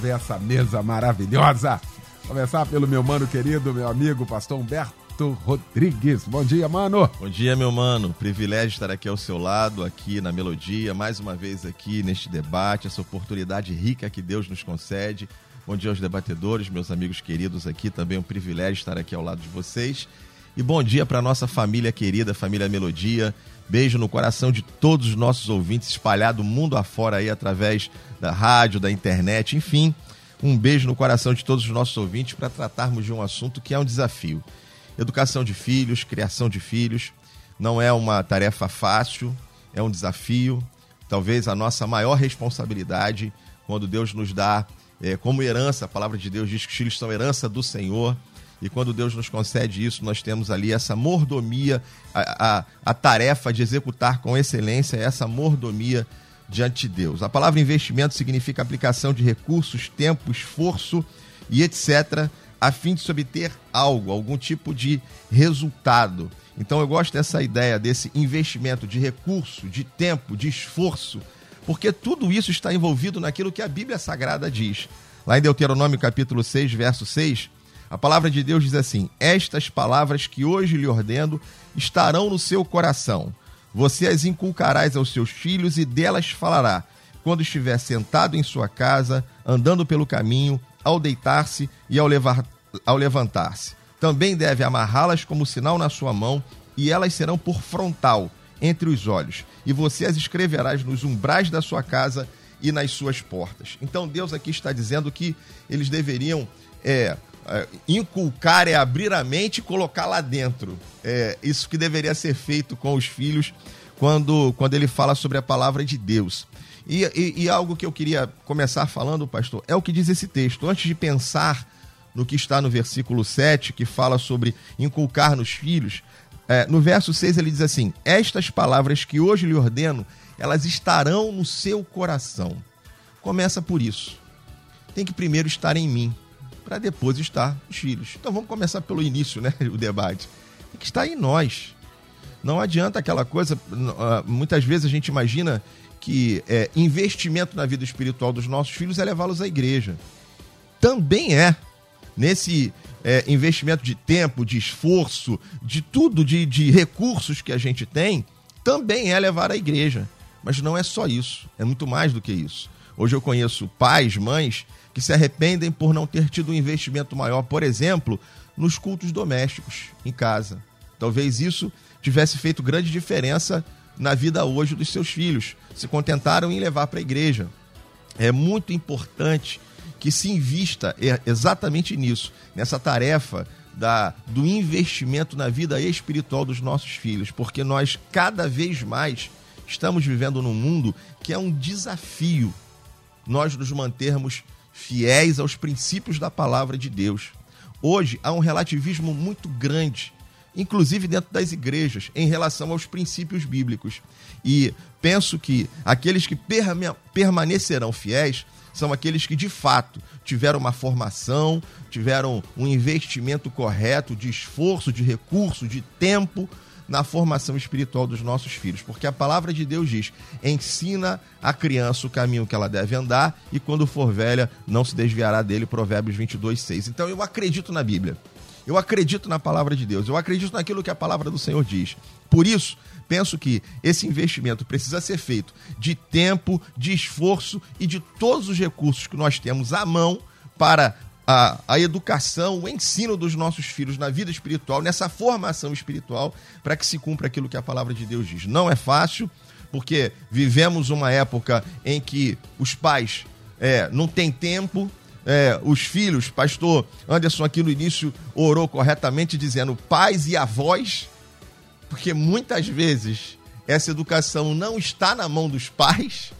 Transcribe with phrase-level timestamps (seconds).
[0.00, 1.80] Ver essa mesa maravilhosa.
[2.26, 6.24] Começar pelo meu mano querido, meu amigo, pastor Humberto Rodrigues.
[6.24, 7.10] Bom dia, mano.
[7.18, 8.14] Bom dia, meu mano.
[8.14, 12.86] Privilégio estar aqui ao seu lado, aqui na Melodia, mais uma vez aqui neste debate,
[12.86, 15.28] essa oportunidade rica que Deus nos concede.
[15.66, 19.40] Bom dia aos debatedores, meus amigos queridos aqui, também um privilégio estar aqui ao lado
[19.40, 20.08] de vocês.
[20.56, 23.34] E bom dia para nossa família querida, família Melodia.
[23.68, 28.80] Beijo no coração de todos os nossos ouvintes espalhado mundo afora aí através da rádio,
[28.80, 29.94] da internet, enfim.
[30.42, 33.74] Um beijo no coração de todos os nossos ouvintes para tratarmos de um assunto que
[33.74, 34.42] é um desafio.
[34.98, 37.12] Educação de filhos, criação de filhos,
[37.58, 39.34] não é uma tarefa fácil,
[39.72, 40.62] é um desafio,
[41.08, 43.32] talvez a nossa maior responsabilidade
[43.66, 44.66] quando Deus nos dá
[45.00, 48.16] é, como herança, a palavra de Deus diz que os filhos são herança do Senhor,
[48.60, 51.80] e quando Deus nos concede isso, nós temos ali essa mordomia,
[52.12, 56.06] a, a, a tarefa de executar com excelência essa mordomia
[56.48, 57.22] diante de Deus.
[57.22, 61.04] A palavra investimento significa aplicação de recursos, tempo, esforço
[61.48, 62.28] e etc.,
[62.60, 65.00] a fim de se obter algo, algum tipo de
[65.30, 66.30] resultado.
[66.58, 71.20] Então eu gosto dessa ideia desse investimento de recurso, de tempo, de esforço,
[71.64, 74.88] porque tudo isso está envolvido naquilo que a Bíblia Sagrada diz.
[75.26, 77.50] Lá em Deuteronômio capítulo 6, verso 6,
[77.90, 81.40] a palavra de Deus diz assim: Estas palavras que hoje lhe ordeno
[81.76, 83.32] estarão no seu coração.
[83.74, 86.82] Você as inculcarás aos seus filhos e delas falará,
[87.22, 92.08] quando estiver sentado em sua casa, andando pelo caminho, ao deitar-se e ao,
[92.86, 93.76] ao levantar-se.
[94.00, 96.42] Também deve amarrá-las como sinal na sua mão,
[96.76, 98.30] e elas serão por frontal
[98.60, 102.28] entre os olhos, e você as escreverás nos umbrais da sua casa
[102.60, 103.78] e nas suas portas.
[103.80, 105.34] Então Deus aqui está dizendo que
[105.70, 106.46] eles deveriam
[106.84, 107.16] é,
[107.46, 110.78] é, inculcar é abrir a mente e colocar lá dentro.
[111.04, 113.54] É isso que deveria ser feito com os filhos
[113.98, 116.46] quando, quando ele fala sobre a palavra de Deus.
[116.88, 120.26] E, e, e, algo que eu queria começar falando, pastor, é o que diz esse
[120.26, 120.66] texto.
[120.66, 121.68] Antes de pensar
[122.14, 126.02] no que está no versículo 7, que fala sobre inculcar nos filhos,
[126.48, 130.06] é, no verso 6 ele diz assim: Estas palavras que hoje lhe ordeno,
[130.38, 132.56] elas estarão no seu coração.
[133.20, 134.18] Começa por isso.
[134.94, 136.14] Tem que primeiro estar em mim,
[136.64, 138.16] para depois estar nos filhos.
[138.18, 139.52] Então vamos começar pelo início, né?
[139.70, 140.26] O debate.
[140.70, 141.74] Tem que estar em nós.
[142.42, 143.58] Não adianta aquela coisa.
[143.98, 145.62] Ah, muitas vezes a gente imagina
[146.00, 149.96] que é, investimento na vida espiritual dos nossos filhos é levá-los à igreja.
[150.80, 151.54] Também é.
[152.16, 152.72] Nesse
[153.04, 158.24] é, investimento de tempo, de esforço, de tudo, de, de recursos que a gente tem,
[158.64, 160.08] também é levar à igreja.
[160.42, 162.70] Mas não é só isso, é muito mais do que isso.
[162.96, 167.42] Hoje eu conheço pais, mães, que se arrependem por não ter tido um investimento maior,
[167.42, 168.18] por exemplo,
[168.56, 170.62] nos cultos domésticos em casa.
[170.98, 171.70] Talvez isso
[172.02, 173.64] tivesse feito grande diferença
[173.98, 175.56] na vida hoje dos seus filhos.
[175.74, 177.48] Se contentaram em levar para a igreja.
[178.18, 179.60] É muito importante
[179.98, 180.94] que se invista
[181.26, 187.98] exatamente nisso, nessa tarefa da, do investimento na vida espiritual dos nossos filhos, porque nós
[188.10, 189.30] cada vez mais
[189.66, 192.52] estamos vivendo num mundo que é um desafio
[193.26, 194.42] nós nos mantermos
[194.72, 197.32] fiéis aos princípios da palavra de Deus.
[197.82, 200.12] Hoje há um relativismo muito grande
[200.58, 204.02] inclusive dentro das igrejas, em relação aos princípios bíblicos.
[204.44, 206.36] E penso que aqueles que
[207.14, 208.44] permanecerão fiéis
[208.74, 215.02] são aqueles que de fato tiveram uma formação, tiveram um investimento correto de esforço, de
[215.02, 216.48] recurso, de tempo
[216.88, 220.12] na formação espiritual dos nossos filhos, porque a palavra de Deus diz:
[220.42, 224.96] ensina a criança o caminho que ela deve andar e quando for velha não se
[224.96, 225.66] desviará dele.
[225.66, 226.88] Provérbios 22, 6.
[226.88, 228.16] Então eu acredito na Bíblia.
[228.68, 231.96] Eu acredito na palavra de Deus, eu acredito naquilo que a palavra do Senhor diz.
[232.28, 232.76] Por isso,
[233.08, 238.58] penso que esse investimento precisa ser feito de tempo, de esforço e de todos os
[238.58, 240.20] recursos que nós temos à mão
[240.58, 240.94] para
[241.26, 246.76] a, a educação, o ensino dos nossos filhos na vida espiritual, nessa formação espiritual, para
[246.76, 248.44] que se cumpra aquilo que a palavra de Deus diz.
[248.44, 249.30] Não é fácil,
[249.72, 253.24] porque vivemos uma época em que os pais
[253.58, 254.90] é, não têm tempo,
[255.30, 261.06] é, os filhos, pastor Anderson aqui no início orou corretamente dizendo pais e avós,
[261.90, 266.32] porque muitas vezes essa educação não está na mão dos pais,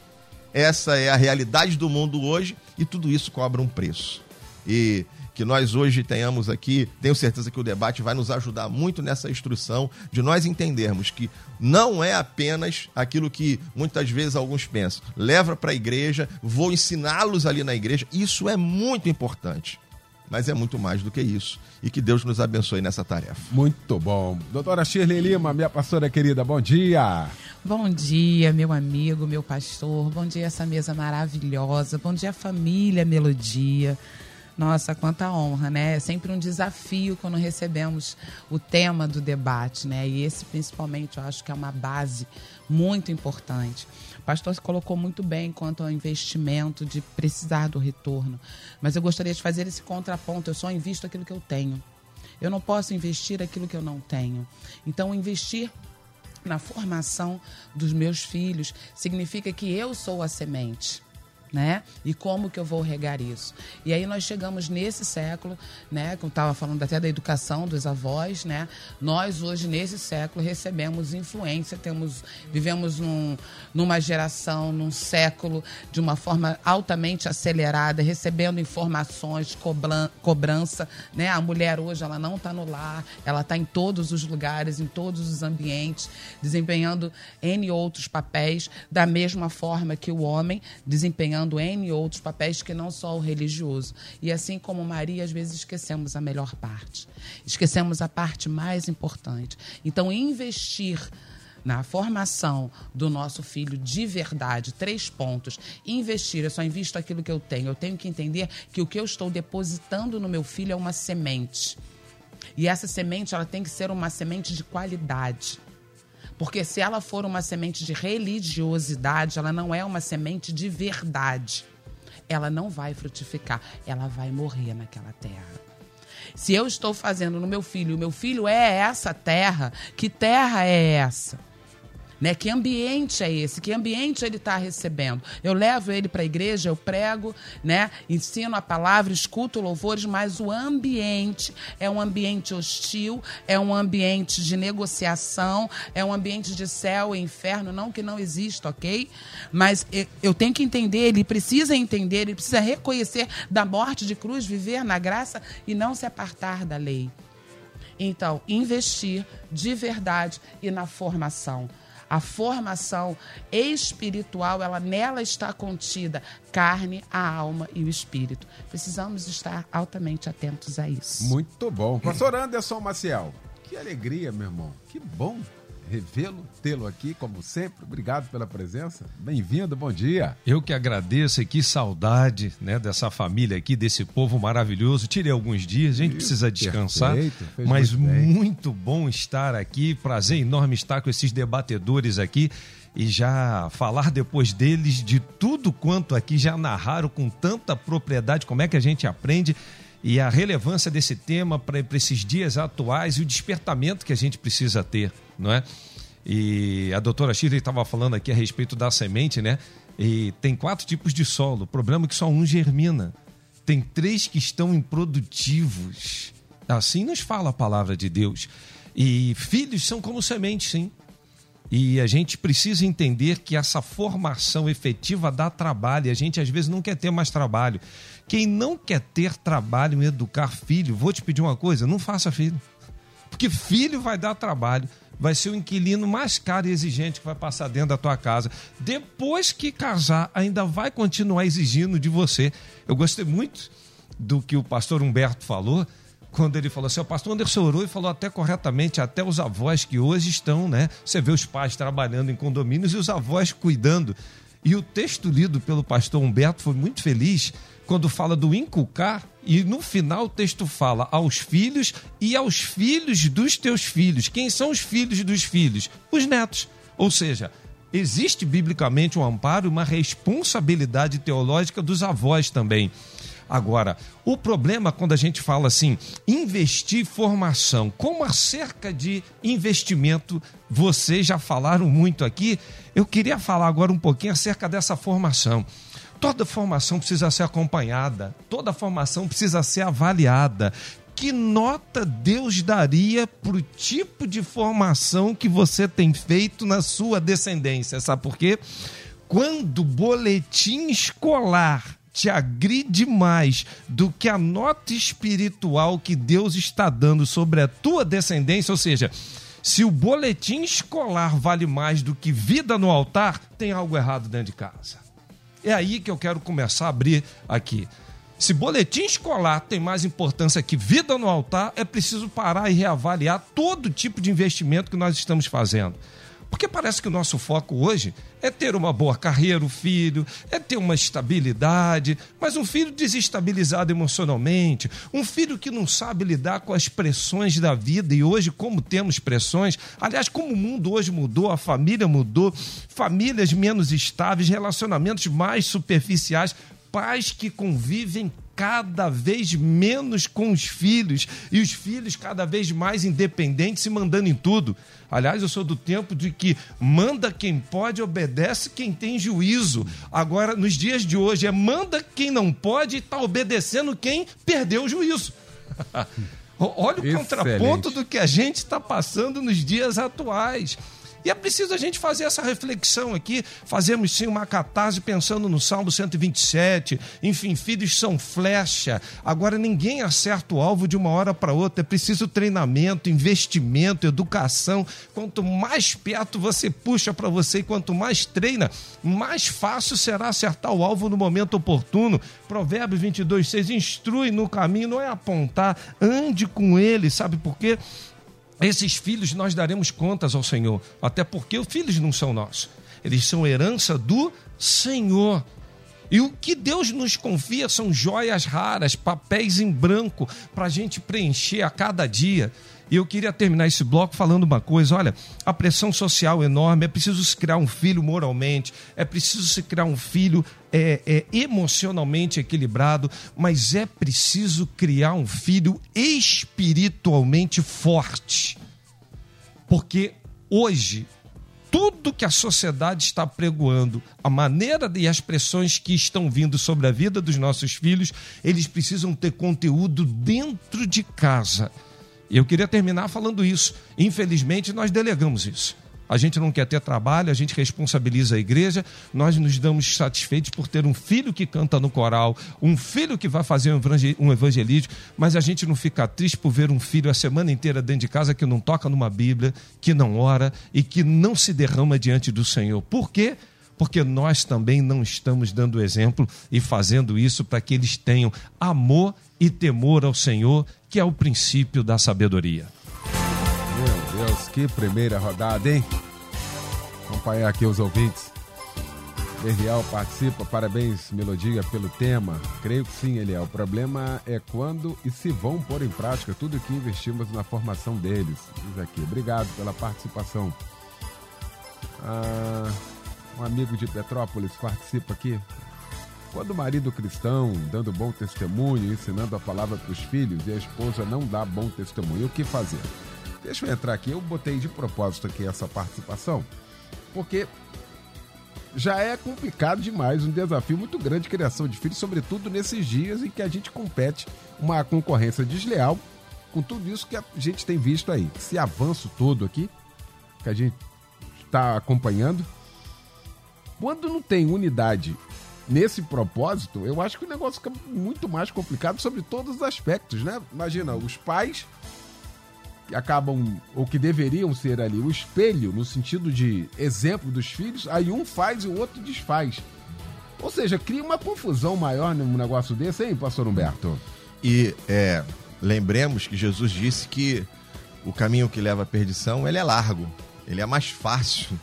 [0.54, 4.22] essa é a realidade do mundo hoje e tudo isso cobra um preço.
[4.66, 5.04] E
[5.38, 9.30] que nós hoje tenhamos aqui, tenho certeza que o debate vai nos ajudar muito nessa
[9.30, 11.30] instrução de nós entendermos que
[11.60, 17.46] não é apenas aquilo que muitas vezes alguns pensam, leva para a igreja, vou ensiná-los
[17.46, 19.78] ali na igreja, isso é muito importante.
[20.28, 21.58] Mas é muito mais do que isso.
[21.82, 23.40] E que Deus nos abençoe nessa tarefa.
[23.50, 24.38] Muito bom.
[24.52, 27.28] Doutora Shirley Lima, minha pastora querida, bom dia.
[27.64, 30.10] Bom dia, meu amigo, meu pastor.
[30.10, 31.96] Bom dia, essa mesa maravilhosa.
[31.96, 33.96] Bom dia, família Melodia.
[34.58, 35.94] Nossa, quanta honra, né?
[35.94, 38.16] É sempre um desafio quando recebemos
[38.50, 40.08] o tema do debate, né?
[40.08, 42.26] E esse, principalmente, eu acho que é uma base
[42.68, 43.86] muito importante.
[44.18, 48.38] O pastor se colocou muito bem quanto ao investimento de precisar do retorno.
[48.82, 50.50] Mas eu gostaria de fazer esse contraponto.
[50.50, 51.80] Eu só invisto aquilo que eu tenho.
[52.40, 54.44] Eu não posso investir aquilo que eu não tenho.
[54.84, 55.70] Então, investir
[56.44, 57.40] na formação
[57.76, 61.00] dos meus filhos significa que eu sou a semente
[61.52, 61.82] né?
[62.04, 63.54] E como que eu vou regar isso?
[63.84, 65.58] E aí nós chegamos nesse século,
[65.90, 66.16] né?
[66.16, 68.68] Como estava falando até da educação dos avós, né?
[69.00, 73.36] Nós hoje nesse século recebemos influência, temos vivemos num,
[73.72, 81.28] numa geração, num século de uma forma altamente acelerada, recebendo informações, cobran, cobrança, né?
[81.28, 84.86] A mulher hoje ela não está no lar, ela está em todos os lugares, em
[84.86, 86.10] todos os ambientes,
[86.42, 87.12] desempenhando
[87.42, 92.74] n outros papéis da mesma forma que o homem desempenhando desempenhando N outros papéis que
[92.74, 93.94] não só o religioso.
[94.20, 97.08] E assim como Maria, às vezes esquecemos a melhor parte.
[97.46, 99.56] Esquecemos a parte mais importante.
[99.84, 100.98] Então, investir
[101.64, 105.58] na formação do nosso filho de verdade, três pontos.
[105.84, 107.68] Investir, eu só invisto aquilo que eu tenho.
[107.68, 110.92] Eu tenho que entender que o que eu estou depositando no meu filho é uma
[110.92, 111.76] semente.
[112.56, 115.58] E essa semente, ela tem que ser uma semente de qualidade.
[116.38, 121.64] Porque se ela for uma semente de religiosidade, ela não é uma semente de verdade.
[122.28, 125.68] Ela não vai frutificar, ela vai morrer naquela terra.
[126.34, 130.64] Se eu estou fazendo no meu filho, o meu filho é essa terra, que terra
[130.64, 131.38] é essa?
[132.20, 132.34] Né?
[132.34, 133.60] Que ambiente é esse?
[133.60, 135.22] Que ambiente ele está recebendo?
[135.42, 137.90] Eu levo ele para a igreja, eu prego, né?
[138.08, 144.42] ensino a palavra, escuto louvores, mas o ambiente é um ambiente hostil, é um ambiente
[144.42, 149.08] de negociação, é um ambiente de céu e inferno, não que não exista, ok?
[149.52, 149.86] Mas
[150.22, 154.82] eu tenho que entender, ele precisa entender, ele precisa reconhecer da morte de cruz, viver
[154.82, 157.10] na graça e não se apartar da lei.
[157.98, 161.68] Então, investir de verdade e na formação
[162.08, 163.16] a formação
[163.52, 166.22] espiritual, ela nela está contida
[166.52, 168.46] carne, a alma e o espírito.
[168.68, 171.24] Precisamos estar altamente atentos a isso.
[171.24, 171.98] Muito bom.
[171.98, 173.32] Pastor Anderson Maciel,
[173.64, 174.72] que alegria, meu irmão.
[174.88, 175.38] Que bom
[175.90, 177.84] revê-lo, tê-lo aqui, como sempre.
[177.84, 179.06] Obrigado pela presença.
[179.18, 180.36] Bem-vindo, bom dia.
[180.46, 185.06] Eu que agradeço e que saudade né, dessa família aqui, desse povo maravilhoso.
[185.06, 187.14] Tirei alguns dias, a gente Isso, precisa descansar.
[187.14, 189.94] Perfeito, mas muito, muito bom estar aqui.
[189.94, 192.50] Prazer enorme estar com esses debatedores aqui
[192.94, 198.62] e já falar depois deles de tudo quanto aqui já narraram com tanta propriedade, como
[198.62, 199.54] é que a gente aprende
[200.02, 204.38] e a relevância desse tema para esses dias atuais e o despertamento que a gente
[204.38, 205.62] precisa ter, não é?
[206.24, 209.58] E a doutora Shirley estava falando aqui a respeito da semente, né?
[209.98, 211.64] E tem quatro tipos de solo.
[211.64, 213.14] O problema é que só um germina.
[213.64, 216.32] Tem três que estão improdutivos.
[216.68, 218.48] Assim nos fala a palavra de Deus.
[218.94, 220.90] E filhos são como sementes, sim.
[221.70, 226.06] E a gente precisa entender que essa formação efetiva dá trabalho.
[226.06, 227.80] E a gente às vezes não quer ter mais trabalho.
[228.26, 232.30] Quem não quer ter trabalho em educar filho, vou te pedir uma coisa: não faça
[232.30, 232.60] filho.
[233.30, 237.34] Porque filho vai dar trabalho, vai ser o inquilino mais caro e exigente que vai
[237.34, 238.50] passar dentro da tua casa.
[238.78, 242.52] Depois que casar, ainda vai continuar exigindo de você.
[242.86, 243.70] Eu gostei muito
[244.18, 245.86] do que o pastor Humberto falou
[246.30, 249.84] quando ele falou assim, o pastor Anderson orou e falou até corretamente, até os avós
[249.84, 250.88] que hoje estão, né?
[251.04, 254.14] Você vê os pais trabalhando em condomínios e os avós cuidando.
[254.64, 257.52] E o texto lido pelo pastor Humberto foi muito feliz
[257.88, 263.26] quando fala do inculcar e no final o texto fala aos filhos e aos filhos
[263.30, 264.28] dos teus filhos.
[264.28, 265.88] Quem são os filhos dos filhos?
[266.12, 266.68] Os netos.
[266.98, 267.50] Ou seja,
[267.90, 272.92] existe biblicamente um amparo, uma responsabilidade teológica dos avós também.
[273.48, 281.26] Agora, o problema quando a gente fala assim, investir formação, como acerca de investimento, vocês
[281.26, 282.58] já falaram muito aqui,
[282.94, 285.64] eu queria falar agora um pouquinho acerca dessa formação.
[286.20, 290.72] Toda formação precisa ser acompanhada, toda formação precisa ser avaliada.
[291.14, 297.20] Que nota Deus daria para o tipo de formação que você tem feito na sua
[297.20, 298.00] descendência?
[298.00, 298.58] Sabe por quê?
[299.26, 306.90] Quando o boletim escolar te agride mais do que a nota espiritual que Deus está
[306.90, 309.10] dando sobre a tua descendência, ou seja,
[309.62, 314.46] se o boletim escolar vale mais do que vida no altar, tem algo errado dentro
[314.46, 315.07] de casa.
[315.64, 317.88] É aí que eu quero começar a abrir aqui.
[318.38, 323.44] Se boletim escolar tem mais importância que vida no altar, é preciso parar e reavaliar
[323.54, 325.96] todo tipo de investimento que nós estamos fazendo.
[326.50, 330.58] Porque parece que o nosso foco hoje é ter uma boa carreira, o filho, é
[330.58, 336.72] ter uma estabilidade, mas um filho desestabilizado emocionalmente, um filho que não sabe lidar com
[336.72, 341.50] as pressões da vida, e hoje, como temos pressões, aliás, como o mundo hoje mudou,
[341.50, 342.52] a família mudou,
[342.88, 346.54] famílias menos estáveis, relacionamentos mais superficiais,
[346.90, 353.04] pais que convivem cada vez menos com os filhos e os filhos cada vez mais
[353.04, 354.76] independentes e mandando em tudo.
[355.08, 359.86] Aliás, eu sou do tempo de que manda quem pode, obedece quem tem juízo.
[360.10, 364.82] Agora, nos dias de hoje, é manda quem não pode e está obedecendo quem perdeu
[364.82, 365.32] o juízo.
[366.58, 367.16] Olha o Excelente.
[367.16, 370.76] contraponto do que a gente está passando nos dias atuais.
[371.28, 373.44] E é preciso a gente fazer essa reflexão aqui.
[373.66, 376.98] Fazemos sim uma catarse pensando no Salmo 127.
[377.22, 378.98] Enfim, filhos são flecha.
[379.22, 381.82] Agora ninguém acerta o alvo de uma hora para outra.
[381.82, 384.86] É preciso treinamento, investimento, educação.
[385.12, 388.70] Quanto mais perto você puxa para você e quanto mais treina,
[389.04, 392.18] mais fácil será acertar o alvo no momento oportuno.
[392.48, 393.68] Provérbios 22, 6.
[393.68, 395.76] Instrui no caminho, não é apontar.
[396.00, 397.10] Ande com ele.
[397.10, 397.78] Sabe por quê?
[398.60, 402.68] Esses filhos nós daremos contas ao Senhor, até porque os filhos não são nossos,
[403.04, 405.44] eles são herança do Senhor.
[406.10, 411.00] E o que Deus nos confia são joias raras, papéis em branco, para a gente
[411.00, 412.50] preencher a cada dia.
[412.90, 415.14] E eu queria terminar esse bloco falando uma coisa: olha,
[415.44, 419.62] a pressão social é enorme, é preciso se criar um filho moralmente, é preciso se
[419.62, 428.56] criar um filho é, é, emocionalmente equilibrado, mas é preciso criar um filho espiritualmente forte.
[429.68, 430.14] Porque
[430.48, 431.06] hoje,
[431.70, 436.86] tudo que a sociedade está pregoando, a maneira e as pressões que estão vindo sobre
[436.86, 441.70] a vida dos nossos filhos, eles precisam ter conteúdo dentro de casa.
[442.30, 443.74] Eu queria terminar falando isso.
[443.96, 445.76] Infelizmente, nós delegamos isso.
[446.08, 450.48] A gente não quer ter trabalho, a gente responsabiliza a igreja, nós nos damos satisfeitos
[450.48, 453.74] por ter um filho que canta no coral, um filho que vai fazer
[454.18, 457.82] um evangelismo, mas a gente não fica triste por ver um filho a semana inteira
[457.82, 461.52] dentro de casa que não toca numa Bíblia, que não ora e que não se
[461.52, 462.80] derrama diante do Senhor.
[462.80, 463.36] Por quê?
[463.76, 469.14] Porque nós também não estamos dando exemplo e fazendo isso para que eles tenham amor
[469.38, 472.66] e temor ao Senhor que é o princípio da sabedoria.
[473.76, 475.84] Meu Deus, que primeira rodada, hein?
[477.06, 478.32] Acompanhar aqui os ouvintes.
[479.44, 482.40] Eliel participa, parabéns, Melodia, pelo tema.
[482.60, 483.44] Creio que sim, Eliel.
[483.44, 487.94] O problema é quando e se vão pôr em prática tudo que investimos na formação
[487.96, 488.38] deles.
[488.66, 489.00] Diz aqui.
[489.00, 490.52] Obrigado pela participação.
[492.02, 492.72] Ah,
[493.38, 495.38] um amigo de Petrópolis participa aqui.
[496.32, 500.56] Quando o marido cristão, dando bom testemunho, ensinando a palavra para os filhos, e a
[500.56, 502.80] esposa não dá bom testemunho, o que fazer?
[503.42, 506.44] Deixa eu entrar aqui, eu botei de propósito aqui essa participação,
[507.14, 507.46] porque
[508.76, 513.22] já é complicado demais, um desafio muito grande de criação de filhos, sobretudo nesses dias
[513.22, 514.26] em que a gente compete
[514.60, 515.98] uma concorrência desleal
[516.52, 518.30] com tudo isso que a gente tem visto aí.
[518.36, 519.68] Esse avanço todo aqui,
[520.42, 520.74] que a gente
[521.44, 522.44] está acompanhando.
[523.80, 525.16] Quando não tem unidade
[525.68, 530.22] nesse propósito, eu acho que o negócio fica muito mais complicado sobre todos os aspectos,
[530.22, 530.40] né?
[530.52, 531.66] Imagina, os pais
[532.86, 537.86] que acabam, ou que deveriam ser ali, o espelho, no sentido de exemplo dos filhos,
[537.86, 539.60] aí um faz e o outro desfaz.
[540.40, 543.98] Ou seja, cria uma confusão maior num negócio desse, hein, pastor Humberto?
[544.42, 545.22] E é,
[545.60, 547.44] lembremos que Jesus disse que
[548.06, 550.08] o caminho que leva à perdição ele é largo,
[550.46, 551.58] ele é mais fácil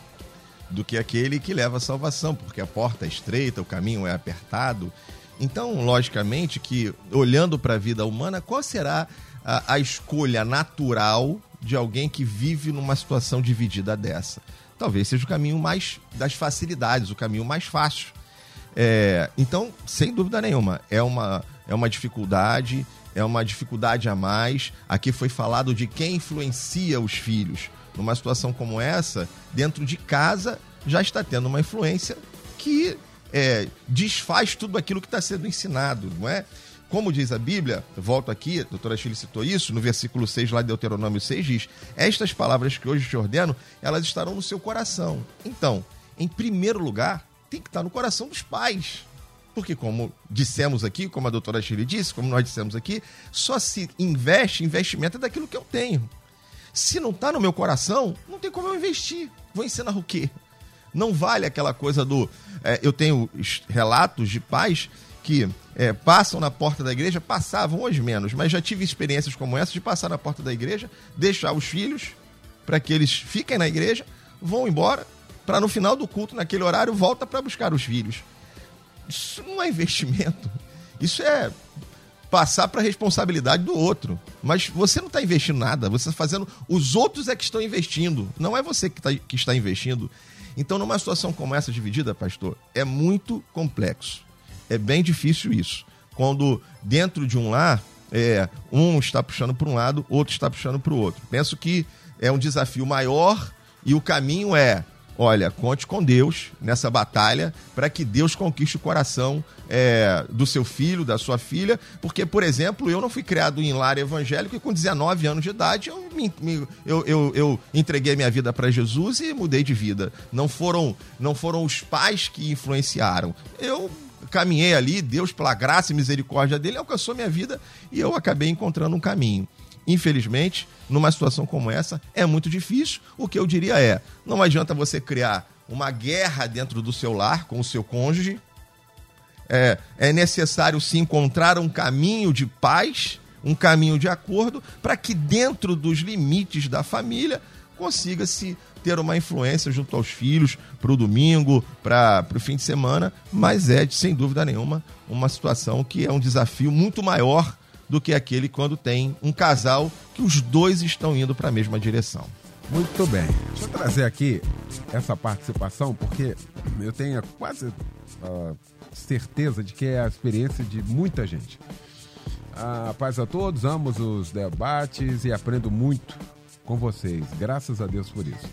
[0.69, 4.13] do que aquele que leva à salvação, porque a porta é estreita, o caminho é
[4.13, 4.91] apertado.
[5.39, 9.07] Então, logicamente, que olhando para a vida humana, qual será
[9.43, 14.41] a, a, escolha natural de alguém que vive numa situação dividida dessa?
[14.77, 18.07] Talvez seja o caminho mais das facilidades, o caminho mais fácil.
[18.75, 24.73] É, então, sem dúvida nenhuma, é uma, é uma dificuldade, é uma dificuldade a mais.
[24.87, 30.59] Aqui foi falado de quem influencia os filhos numa situação como essa, dentro de casa,
[30.85, 32.17] já está tendo uma influência
[32.57, 32.97] que
[33.33, 36.45] é, desfaz tudo aquilo que está sendo ensinado, não é?
[36.89, 40.61] Como diz a Bíblia, volto aqui, a doutora Chile citou isso, no versículo 6 lá
[40.61, 45.25] de Deuteronômio 6 diz: Estas palavras que hoje te ordeno, elas estarão no seu coração.
[45.43, 45.83] Então,
[46.17, 49.03] em primeiro lugar, tem que estar no coração dos pais.
[49.53, 53.89] Porque, como dissemos aqui, como a doutora Chile disse, como nós dissemos aqui, só se
[53.97, 56.07] investe, investimento é daquilo que eu tenho.
[56.75, 59.31] Se não está no meu coração, não tem como eu investir.
[59.53, 60.29] Vou ensinar o quê?
[60.93, 62.29] Não vale aquela coisa do.
[62.61, 63.29] É, eu tenho
[63.69, 64.89] relatos de pais
[65.23, 69.57] que é, passam na porta da igreja, passavam hoje menos, mas já tive experiências como
[69.57, 72.09] essa de passar na porta da igreja, deixar os filhos
[72.65, 74.05] para que eles fiquem na igreja,
[74.41, 75.07] vão embora,
[75.45, 78.17] para no final do culto, naquele horário, volta para buscar os filhos.
[79.07, 80.51] Isso não é investimento.
[80.99, 81.51] Isso é
[82.29, 84.19] passar para a responsabilidade do outro.
[84.41, 86.47] Mas você não está investindo nada, você está fazendo.
[86.67, 90.09] Os outros é que estão investindo, não é você que, tá, que está investindo.
[90.57, 94.23] Então, numa situação como essa dividida, pastor, é muito complexo.
[94.69, 95.85] É bem difícil isso.
[96.15, 100.79] quando dentro de um lar, é, um está puxando para um lado, outro está puxando
[100.79, 101.21] para o outro.
[101.29, 101.85] Penso que
[102.19, 103.51] é um desafio maior
[103.85, 104.83] e o caminho é
[105.17, 110.63] olha, conte com Deus nessa batalha para que Deus conquiste o coração é, do seu
[110.63, 114.59] filho, da sua filha, porque, por exemplo, eu não fui criado em lar evangélico e
[114.59, 118.69] com 19 anos de idade eu, me, me, eu, eu, eu entreguei minha vida para
[118.69, 120.11] Jesus e mudei de vida.
[120.31, 123.33] Não foram, não foram os pais que influenciaram.
[123.59, 123.89] Eu
[124.29, 127.59] caminhei ali, Deus, pela graça e misericórdia dele, alcançou minha vida
[127.91, 129.47] e eu acabei encontrando um caminho.
[129.87, 133.01] Infelizmente, numa situação como essa, é muito difícil.
[133.17, 137.45] O que eu diria é: não adianta você criar uma guerra dentro do seu lar
[137.45, 138.39] com o seu cônjuge.
[139.47, 145.13] É, é necessário se encontrar um caminho de paz, um caminho de acordo, para que
[145.13, 147.39] dentro dos limites da família
[147.77, 153.11] consiga-se ter uma influência junto aos filhos para o domingo, para o fim de semana,
[153.31, 157.55] mas é, sem dúvida nenhuma, uma situação que é um desafio muito maior
[157.89, 161.79] do que aquele quando tem um casal que os dois estão indo para a mesma
[161.79, 162.25] direção.
[162.69, 163.27] Muito bem.
[163.49, 164.41] Deixa eu trazer aqui
[164.91, 166.35] essa participação, porque
[166.79, 168.57] eu tenho quase uh,
[168.91, 171.59] certeza de que é a experiência de muita gente.
[172.55, 176.17] A paz a todos, amo os debates e aprendo muito
[176.63, 177.25] com vocês.
[177.37, 178.47] Graças a Deus por isso.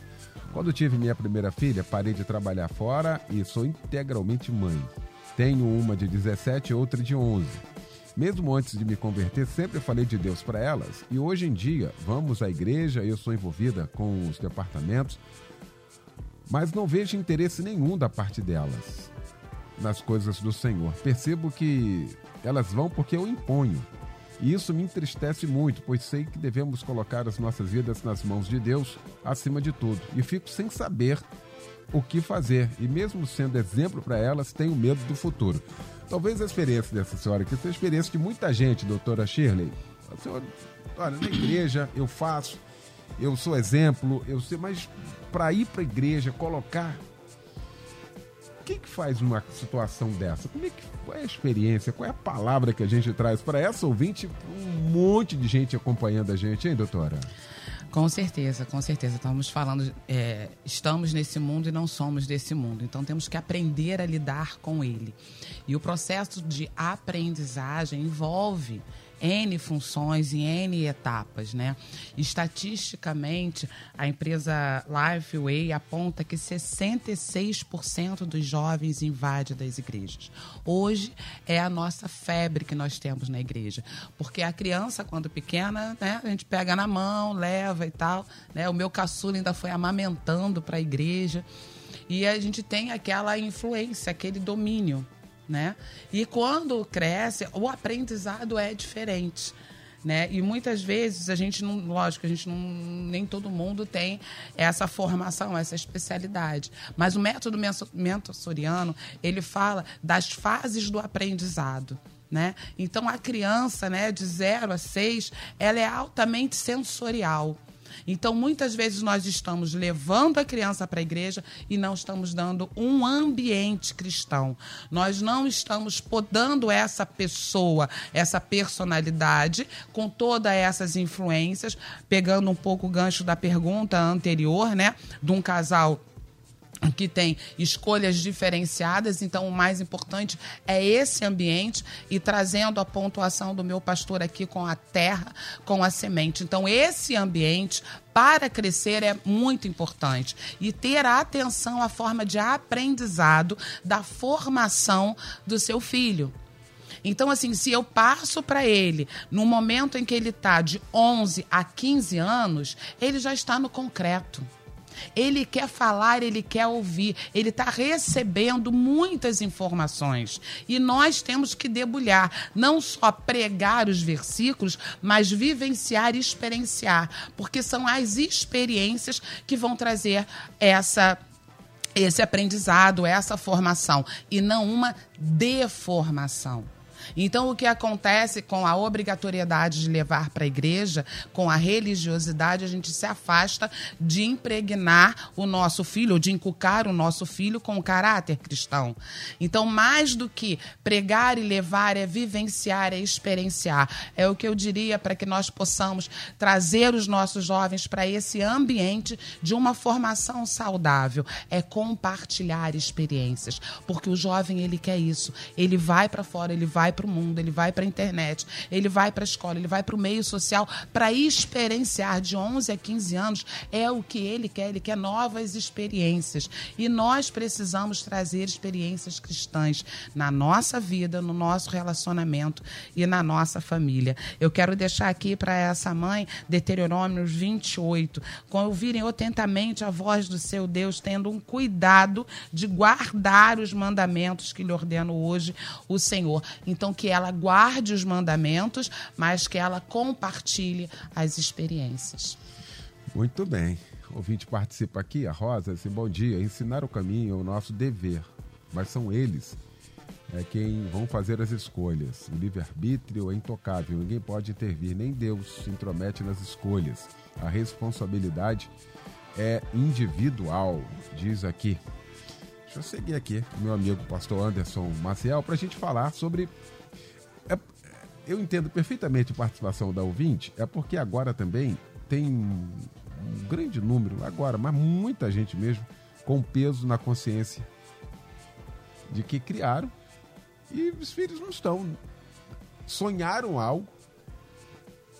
[0.53, 4.79] Quando tive minha primeira filha, parei de trabalhar fora e sou integralmente mãe.
[5.37, 7.47] Tenho uma de 17 e outra de 11.
[8.16, 11.05] Mesmo antes de me converter, sempre falei de Deus para elas.
[11.11, 15.18] E hoje em dia, vamos à igreja, eu sou envolvida com os departamentos,
[16.51, 19.11] mas não vejo interesse nenhum da parte delas
[19.81, 20.92] nas coisas do Senhor.
[20.94, 22.09] Percebo que
[22.44, 23.81] elas vão porque eu imponho.
[24.40, 28.48] E isso me entristece muito, pois sei que devemos colocar as nossas vidas nas mãos
[28.48, 30.01] de Deus acima de tudo.
[30.16, 31.18] E fico sem saber
[31.92, 32.68] o que fazer.
[32.81, 35.62] E mesmo sendo exemplo para elas, tenho medo do futuro.
[36.12, 39.72] Talvez a experiência dessa senhora aqui seja a experiência de muita gente, doutora Shirley.
[40.12, 40.44] A senhora,
[40.98, 42.59] olha, na igreja eu faço,
[43.18, 44.90] eu sou exemplo, eu sei, mas
[45.33, 46.94] para ir para a igreja, colocar.
[48.61, 50.51] O que, que faz uma situação dessa?
[50.51, 51.94] Como é que, qual é a experiência?
[51.94, 54.29] Qual é a palavra que a gente traz para essa ouvinte?
[54.55, 57.18] Um monte de gente acompanhando a gente, hein, doutora?
[57.92, 59.16] Com certeza, com certeza.
[59.16, 62.83] Estamos falando, é, estamos nesse mundo e não somos desse mundo.
[62.83, 65.14] Então temos que aprender a lidar com ele.
[65.68, 68.81] E o processo de aprendizagem envolve
[69.22, 71.76] N funções e N etapas, né?
[72.16, 80.30] Estatisticamente, a empresa Lifeway aponta que 66% dos jovens invadem das igrejas.
[80.64, 81.12] Hoje
[81.46, 83.85] é a nossa febre que nós temos na igreja,
[84.18, 88.68] porque a criança, quando pequena, né, a gente pega na mão, leva e tal, né?
[88.68, 91.44] O meu caçula ainda foi amamentando para a igreja.
[92.08, 95.06] E a gente tem aquela influência, aquele domínio
[95.53, 95.77] né?
[96.11, 99.53] E quando cresce, o aprendizado é diferente.
[100.03, 100.27] Né?
[100.33, 104.19] E muitas vezes a gente não, lógico, a gente não, nem todo mundo tem
[104.57, 106.73] essa formação, essa especialidade.
[106.97, 107.59] Mas o método
[107.93, 111.97] mentorsoriano, ele fala das fases do aprendizado.
[112.31, 112.55] Né?
[112.79, 117.59] Então a criança, né, de 0 a 6, ela é altamente sensorial.
[118.07, 122.70] Então, muitas vezes nós estamos levando a criança para a igreja e não estamos dando
[122.76, 124.57] um ambiente cristão.
[124.90, 131.76] Nós não estamos podando essa pessoa, essa personalidade, com todas essas influências,
[132.09, 136.00] pegando um pouco o gancho da pergunta anterior, né, de um casal
[136.90, 143.55] que tem escolhas diferenciadas, então o mais importante é esse ambiente e trazendo a pontuação
[143.55, 145.33] do meu pastor aqui com a terra,
[145.64, 146.42] com a semente.
[146.42, 153.57] Então esse ambiente para crescer é muito importante e ter atenção à forma de aprendizado
[153.85, 155.16] da formação
[155.47, 156.33] do seu filho.
[157.05, 161.45] Então, assim, se eu passo para ele no momento em que ele está de 11
[161.51, 164.47] a 15 anos, ele já está no concreto.
[165.15, 170.41] Ele quer falar, ele quer ouvir, ele está recebendo muitas informações.
[170.69, 177.62] E nós temos que debulhar, não só pregar os versículos, mas vivenciar e experienciar, porque
[177.62, 180.27] são as experiências que vão trazer
[180.59, 181.19] essa
[181.95, 186.65] esse aprendizado, essa formação e não uma deformação.
[187.17, 192.65] Então, o que acontece com a obrigatoriedade de levar para a igreja, com a religiosidade,
[192.65, 197.77] a gente se afasta de impregnar o nosso filho, de inculcar o nosso filho com
[197.77, 198.97] o caráter cristão.
[199.41, 203.88] Então, mais do que pregar e levar, é vivenciar, é experienciar.
[204.17, 208.43] É o que eu diria para que nós possamos trazer os nossos jovens para esse
[208.43, 211.25] ambiente de uma formação saudável.
[211.51, 213.61] É compartilhar experiências.
[213.87, 215.33] Porque o jovem, ele quer isso.
[215.57, 218.46] Ele vai para fora, ele vai vai para o mundo, ele vai para a internet,
[218.70, 222.70] ele vai para a escola, ele vai para o meio social para experienciar de 11
[222.70, 226.50] a 15 anos é o que ele quer, ele quer novas experiências.
[226.76, 232.62] E nós precisamos trazer experiências cristãs na nossa vida, no nosso relacionamento
[232.94, 234.16] e na nossa família.
[234.38, 240.38] Eu quero deixar aqui para essa mãe Deuteronômio 28, quando ouvirem atentamente a voz do
[240.38, 245.55] seu Deus, tendo um cuidado de guardar os mandamentos que lhe ordeno hoje
[245.88, 246.42] o Senhor.
[246.66, 252.38] Então, que ela guarde os mandamentos, mas que ela compartilhe as experiências.
[253.14, 253.79] Muito bem.
[254.14, 256.40] Ouvinte participa aqui, a Rosa, assim, bom dia.
[256.40, 258.23] Ensinar o caminho é o nosso dever,
[258.73, 259.55] mas são eles
[260.35, 262.29] é quem vão fazer as escolhas.
[262.33, 267.09] O livre-arbítrio é intocável, ninguém pode intervir, nem Deus se intromete nas escolhas.
[267.40, 268.71] A responsabilidade
[269.37, 270.83] é individual,
[271.16, 271.79] diz aqui.
[272.64, 276.49] Deixa eu seguir aqui, meu amigo pastor Anderson Maciel, para a gente falar sobre.
[277.48, 277.59] É,
[278.26, 281.76] eu entendo perfeitamente a participação da ouvinte, é porque agora também
[282.09, 282.68] tem um
[283.48, 285.85] grande número, agora, mas muita gente mesmo,
[286.24, 287.66] com peso na consciência
[289.11, 289.90] de que criaram
[290.70, 291.96] e os filhos não estão.
[292.87, 293.87] Sonharam algo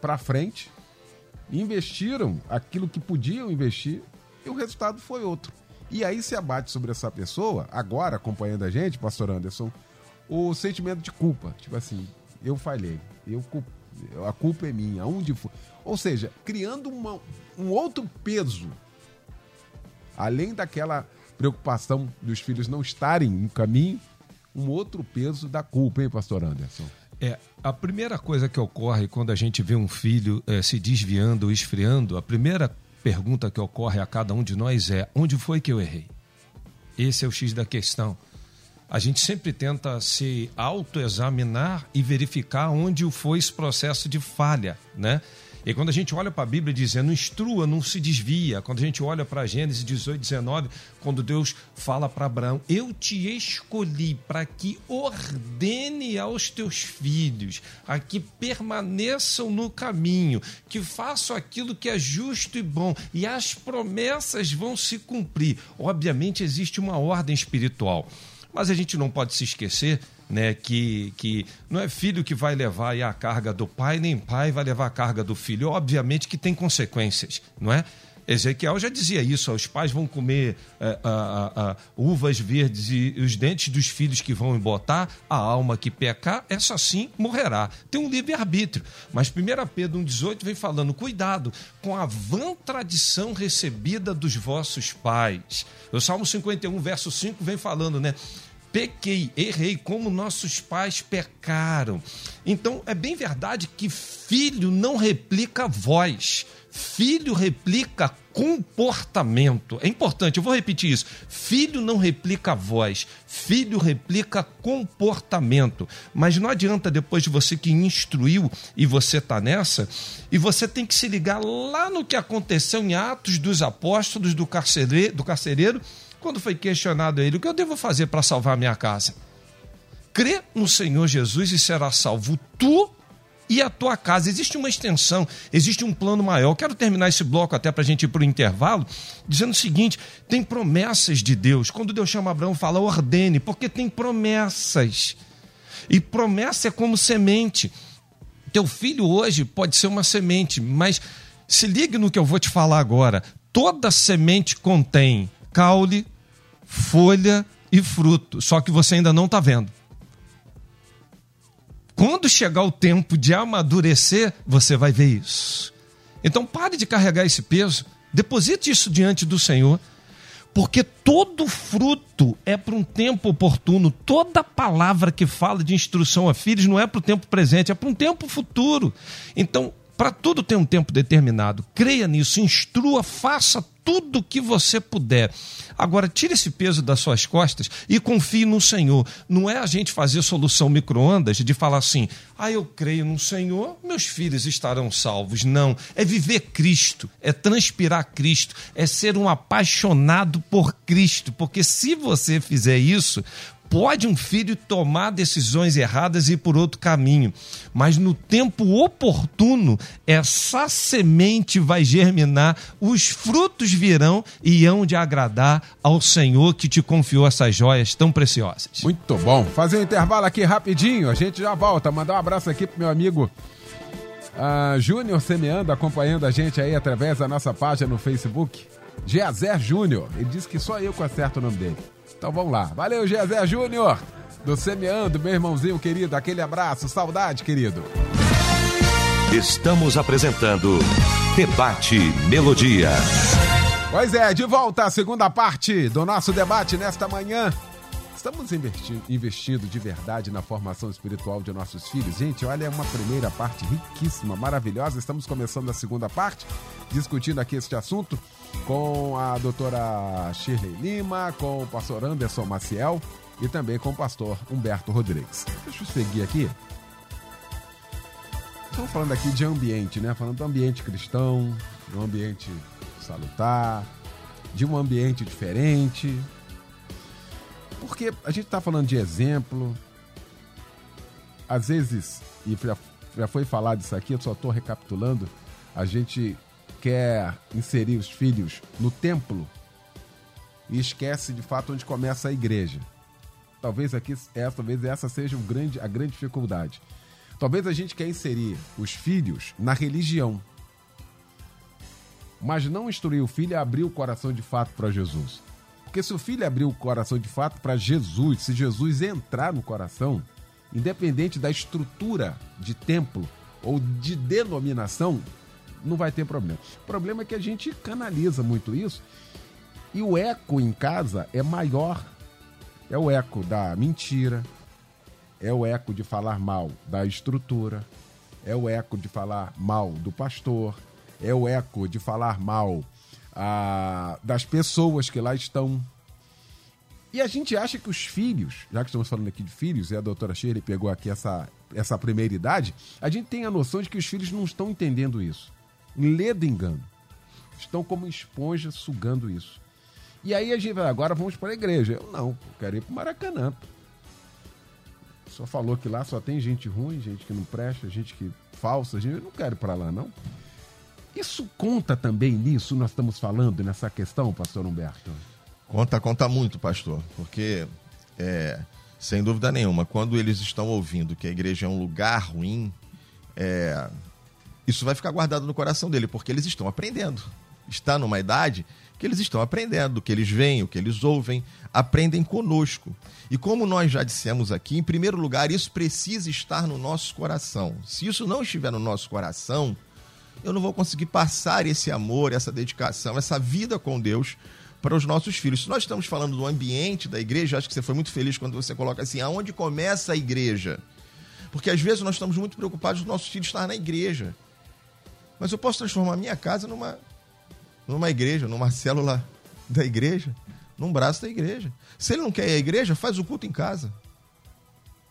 [0.01, 0.71] para frente,
[1.51, 4.03] investiram aquilo que podiam investir
[4.45, 5.53] e o resultado foi outro.
[5.91, 9.71] E aí se abate sobre essa pessoa, agora acompanhando a gente, pastor Anderson,
[10.29, 11.55] o sentimento de culpa.
[11.59, 12.07] Tipo assim,
[12.45, 13.43] eu falhei, eu
[14.27, 15.51] a culpa é minha, onde foi?
[15.85, 17.21] Ou seja, criando uma,
[17.59, 18.69] um outro peso,
[20.17, 21.07] além daquela
[21.37, 24.01] preocupação dos filhos não estarem no caminho,
[24.55, 26.85] um outro peso da culpa, hein, pastor Anderson?
[27.21, 31.47] É, a primeira coisa que ocorre quando a gente vê um filho é, se desviando
[31.47, 35.61] ou esfriando, a primeira pergunta que ocorre a cada um de nós é: onde foi
[35.61, 36.07] que eu errei?
[36.99, 38.17] Esse é o X da questão.
[38.93, 45.23] A gente sempre tenta se autoexaminar e verificar onde foi esse processo de falha, né?
[45.65, 48.61] E quando a gente olha para a Bíblia dizendo instrua, não se desvia.
[48.61, 50.69] Quando a gente olha para Gênesis 18, 19,
[51.01, 57.99] quando Deus fala para Abraão: Eu te escolhi para que ordene aos teus filhos, a
[57.99, 64.53] que permaneçam no caminho, que façam aquilo que é justo e bom, e as promessas
[64.53, 65.57] vão se cumprir.
[65.79, 68.07] Obviamente, existe uma ordem espiritual.
[68.53, 72.55] Mas a gente não pode se esquecer né, que, que não é filho que vai
[72.55, 75.71] levar a carga do pai, nem pai vai levar a carga do filho.
[75.71, 77.85] Obviamente que tem consequências, não é?
[78.27, 80.57] Ezequiel já dizia isso: os pais vão comer
[81.03, 86.45] a, uvas verdes e os dentes dos filhos que vão embotar, a alma que pecar,
[86.49, 87.71] essa sim morrerá.
[87.91, 88.85] Tem um livre-arbítrio.
[89.13, 95.67] Mas 1 Pedro 1,18 vem falando: cuidado com a vã tradição recebida dos vossos pais.
[95.91, 98.15] O Salmo 51, verso 5 vem falando, né?
[98.73, 102.03] pequei, errei, como nossos pais pecaram.
[102.45, 109.79] Então, é bem verdade que filho não replica voz, filho replica comportamento.
[109.83, 111.05] É importante, eu vou repetir isso.
[111.29, 115.87] Filho não replica voz, filho replica comportamento.
[116.15, 119.87] Mas não adianta depois de você que instruiu e você está nessa,
[120.31, 124.47] e você tem que se ligar lá no que aconteceu em Atos dos Apóstolos do
[124.47, 125.81] carcereiro, do carcereiro
[126.19, 129.15] quando foi questionado a ele: O que eu devo fazer para salvar minha casa?
[130.15, 132.91] Crê no Senhor Jesus e será salvo tu
[133.49, 134.29] e a tua casa.
[134.29, 136.55] Existe uma extensão, existe um plano maior.
[136.55, 138.87] Quero terminar esse bloco até para a gente ir para o intervalo,
[139.29, 141.71] dizendo o seguinte: tem promessas de Deus.
[141.71, 145.17] Quando Deus chama Abraão, fala ordene, porque tem promessas.
[145.89, 147.73] E promessa é como semente.
[148.53, 151.01] Teu filho hoje pode ser uma semente, mas
[151.49, 153.23] se ligue no que eu vou te falar agora.
[153.53, 156.07] Toda semente contém caule,
[156.65, 159.71] folha e fruto, só que você ainda não está vendo.
[162.03, 165.73] Quando chegar o tempo de amadurecer, você vai ver isso.
[166.25, 169.79] Então pare de carregar esse peso, deposite isso diante do Senhor,
[170.53, 176.35] porque todo fruto é para um tempo oportuno, toda palavra que fala de instrução a
[176.35, 178.93] filhos não é para o tempo presente, é para um tempo futuro.
[179.37, 181.65] Então, para tudo tem um tempo determinado.
[181.77, 185.33] Creia nisso, instrua, faça tudo o que você puder.
[185.79, 189.07] Agora, tire esse peso das suas costas e confie no Senhor.
[189.29, 193.79] Não é a gente fazer solução micro-ondas de falar assim, ah, eu creio no Senhor,
[193.85, 195.45] meus filhos estarão salvos.
[195.45, 195.77] Não.
[195.95, 201.31] É viver Cristo, é transpirar Cristo, é ser um apaixonado por Cristo.
[201.31, 203.23] Porque se você fizer isso,
[203.73, 207.33] pode um filho tomar decisões erradas e ir por outro caminho,
[207.73, 215.63] mas no tempo oportuno, essa semente vai germinar, os frutos virão e hão de agradar
[215.83, 218.83] ao Senhor que te confiou essas joias tão preciosas.
[218.83, 219.43] Muito bom.
[219.47, 221.91] Fazer um intervalo aqui rapidinho, a gente já volta.
[221.91, 223.31] Mandar um abraço aqui pro meu amigo
[224.35, 228.67] uh, Júnior semeando, acompanhando a gente aí através da nossa página no Facebook.
[229.07, 230.11] Geazer Júnior.
[230.17, 231.77] Ele disse que só eu que acerto o nome dele.
[232.23, 232.67] Então vamos lá.
[232.67, 233.99] Valeu, Geazer Júnior.
[234.45, 236.15] Do Semeando, meu irmãozinho querido.
[236.15, 236.89] Aquele abraço.
[236.89, 237.83] Saudade, querido.
[239.33, 240.79] Estamos apresentando
[241.35, 242.91] Debate Melodia.
[243.91, 247.53] Pois é, de volta à segunda parte do nosso debate nesta manhã.
[248.15, 252.19] Estamos investindo, investindo de verdade na formação espiritual de nossos filhos.
[252.19, 254.97] Gente, olha, é uma primeira parte riquíssima, maravilhosa.
[254.97, 256.47] Estamos começando a segunda parte,
[256.93, 258.17] discutindo aqui este assunto
[258.67, 263.01] com a doutora Shirley Lima, com o pastor Anderson Maciel
[263.41, 265.47] e também com o pastor Humberto Rodrigues.
[265.65, 266.51] Deixa eu seguir aqui.
[268.71, 270.15] Estamos falando aqui de ambiente, né?
[270.15, 271.55] Falando do ambiente cristão,
[271.89, 272.51] de um ambiente
[273.01, 273.85] salutar,
[274.55, 276.19] de um ambiente diferente,
[277.81, 279.77] porque a gente está falando de exemplo.
[281.49, 282.77] Às vezes, e já,
[283.17, 285.29] já foi falado isso aqui, eu só estou recapitulando.
[285.75, 286.37] A gente
[286.83, 289.49] quer inserir os filhos no templo
[290.69, 292.81] e esquece de fato onde começa a igreja.
[293.63, 296.83] Talvez aqui essa, talvez essa seja grande, a grande dificuldade.
[297.39, 300.43] Talvez a gente quer inserir os filhos na religião,
[302.41, 305.41] mas não instruir o filho a abrir o coração de fato para Jesus.
[305.85, 309.63] Porque se o filho abrir o coração de fato para Jesus, se Jesus entrar no
[309.63, 310.21] coração,
[310.75, 313.29] independente da estrutura de templo
[313.63, 315.23] ou de denominação,
[315.85, 316.59] não vai ter problema.
[316.83, 319.03] O problema é que a gente canaliza muito isso
[319.95, 322.05] e o eco em casa é maior.
[322.91, 324.43] É o eco da mentira,
[325.41, 327.85] é o eco de falar mal da estrutura,
[328.45, 330.75] é o eco de falar mal do pastor,
[331.21, 332.85] é o eco de falar mal
[333.35, 335.81] a, das pessoas que lá estão.
[337.13, 339.97] E a gente acha que os filhos, já que estamos falando aqui de filhos, e
[339.97, 343.89] a doutora Shirley pegou aqui essa, essa primeira idade, a gente tem a noção de
[343.89, 345.53] que os filhos não estão entendendo isso.
[345.97, 346.83] Ledo engano.
[347.59, 349.61] Estão como esponja sugando isso.
[350.25, 351.95] E aí a gente vai, agora vamos para a igreja.
[351.95, 353.53] Eu não, eu quero ir para o Maracanã.
[355.29, 359.01] Só falou que lá só tem gente ruim, gente que não presta, gente que falsa,
[359.01, 359.15] gente.
[359.17, 360.13] Eu não quero ir para lá, não.
[361.15, 365.11] Isso conta também nisso, nós estamos falando nessa questão, pastor Humberto?
[365.69, 367.67] Conta, conta muito, pastor, porque
[368.19, 368.61] é,
[368.99, 372.73] sem dúvida nenhuma, quando eles estão ouvindo que a igreja é um lugar ruim,
[373.37, 373.91] é,
[374.67, 377.23] isso vai ficar guardado no coração dele, porque eles estão aprendendo.
[377.69, 378.65] Está numa idade
[378.99, 381.43] que eles estão aprendendo, o que eles veem, o que eles ouvem,
[381.75, 382.95] aprendem conosco.
[383.29, 387.75] E como nós já dissemos aqui, em primeiro lugar, isso precisa estar no nosso coração.
[387.85, 389.77] Se isso não estiver no nosso coração,
[390.45, 394.37] eu não vou conseguir passar esse amor, essa dedicação, essa vida com Deus
[394.81, 395.63] para os nossos filhos.
[395.65, 398.55] Se nós estamos falando do ambiente da igreja, acho que você foi muito feliz quando
[398.55, 400.79] você coloca assim, aonde começa a igreja?
[401.51, 404.35] Porque às vezes nós estamos muito preocupados dos nossos filhos estar na igreja.
[405.39, 406.99] Mas eu posso transformar minha casa numa,
[407.87, 409.25] numa igreja, numa célula
[409.69, 410.35] da igreja,
[410.79, 411.73] num braço da igreja.
[411.99, 413.93] Se ele não quer ir à igreja, faz o culto em casa.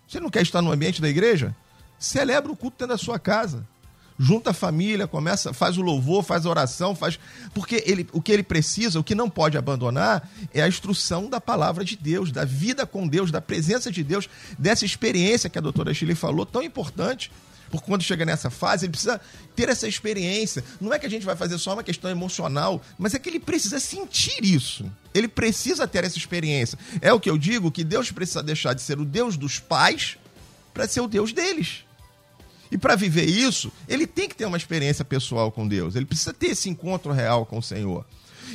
[0.08, 1.56] Se ele não quer estar no ambiente da igreja,
[2.00, 3.66] celebra o culto dentro da sua casa
[4.22, 7.20] junta a família, começa, faz o louvor, faz a oração, faz.
[7.56, 11.42] Porque ele, o que ele precisa, o que não pode abandonar, é a instrução da
[11.42, 14.30] palavra de Deus, da vida com Deus, da presença de Deus,
[14.60, 17.32] dessa experiência que a doutora Chile falou, tão importante.
[17.72, 19.20] Porque quando chega nessa fase, ele precisa
[19.56, 20.64] ter essa experiência.
[20.80, 23.40] Não é que a gente vai fazer só uma questão emocional, mas é que ele
[23.40, 24.92] precisa sentir isso.
[25.14, 26.78] Ele precisa ter essa experiência.
[27.02, 30.18] É o que eu digo, que Deus precisa deixar de ser o Deus dos pais
[30.74, 31.86] para ser o Deus deles.
[32.70, 35.96] E para viver isso, ele tem que ter uma experiência pessoal com Deus.
[35.96, 38.06] Ele precisa ter esse encontro real com o Senhor.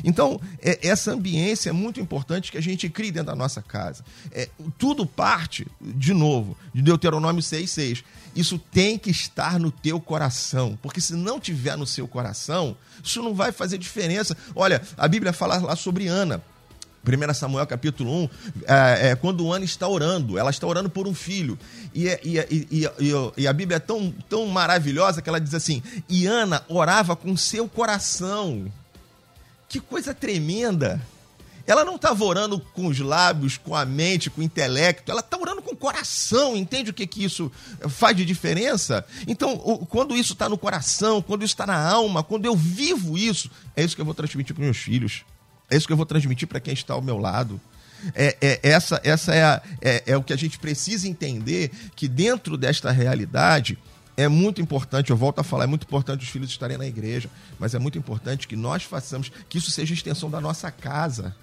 [0.04, 4.04] Então, é, essa ambiência é muito importante que a gente crie dentro da nossa casa.
[4.32, 8.02] É, tudo parte, de novo, de Deuteronômio 6,6.
[8.34, 13.22] Isso tem que estar no teu coração, porque se não tiver no seu coração, isso
[13.22, 14.36] não vai fazer diferença.
[14.54, 16.42] Olha, a Bíblia fala lá sobre Ana.
[17.06, 18.28] 1 Samuel capítulo 1,
[18.66, 21.56] é, é, quando Ana está orando, ela está orando por um filho.
[21.94, 22.38] E, é, e,
[22.70, 22.84] e,
[23.36, 27.36] e, a Bíblia é tão, tão maravilhosa que ela diz assim: e Ana orava com
[27.36, 28.70] seu coração.
[29.76, 31.06] Que coisa tremenda!
[31.66, 35.36] Ela não estava orando com os lábios, com a mente, com o intelecto, ela está
[35.36, 36.56] orando com o coração.
[36.56, 37.52] Entende o que, que isso
[37.86, 39.04] faz de diferença?
[39.26, 39.58] Então,
[39.90, 43.84] quando isso está no coração, quando isso está na alma, quando eu vivo isso, é
[43.84, 45.26] isso que eu vou transmitir para meus filhos.
[45.70, 47.60] É isso que eu vou transmitir para quem está ao meu lado.
[48.14, 52.08] É, é essa essa é, a, é, é o que a gente precisa entender que
[52.08, 53.76] dentro desta realidade
[54.16, 57.28] é muito importante, eu volto a falar, é muito importante os filhos estarem na igreja,
[57.58, 61.34] mas é muito importante que nós façamos, que isso seja extensão da nossa casa.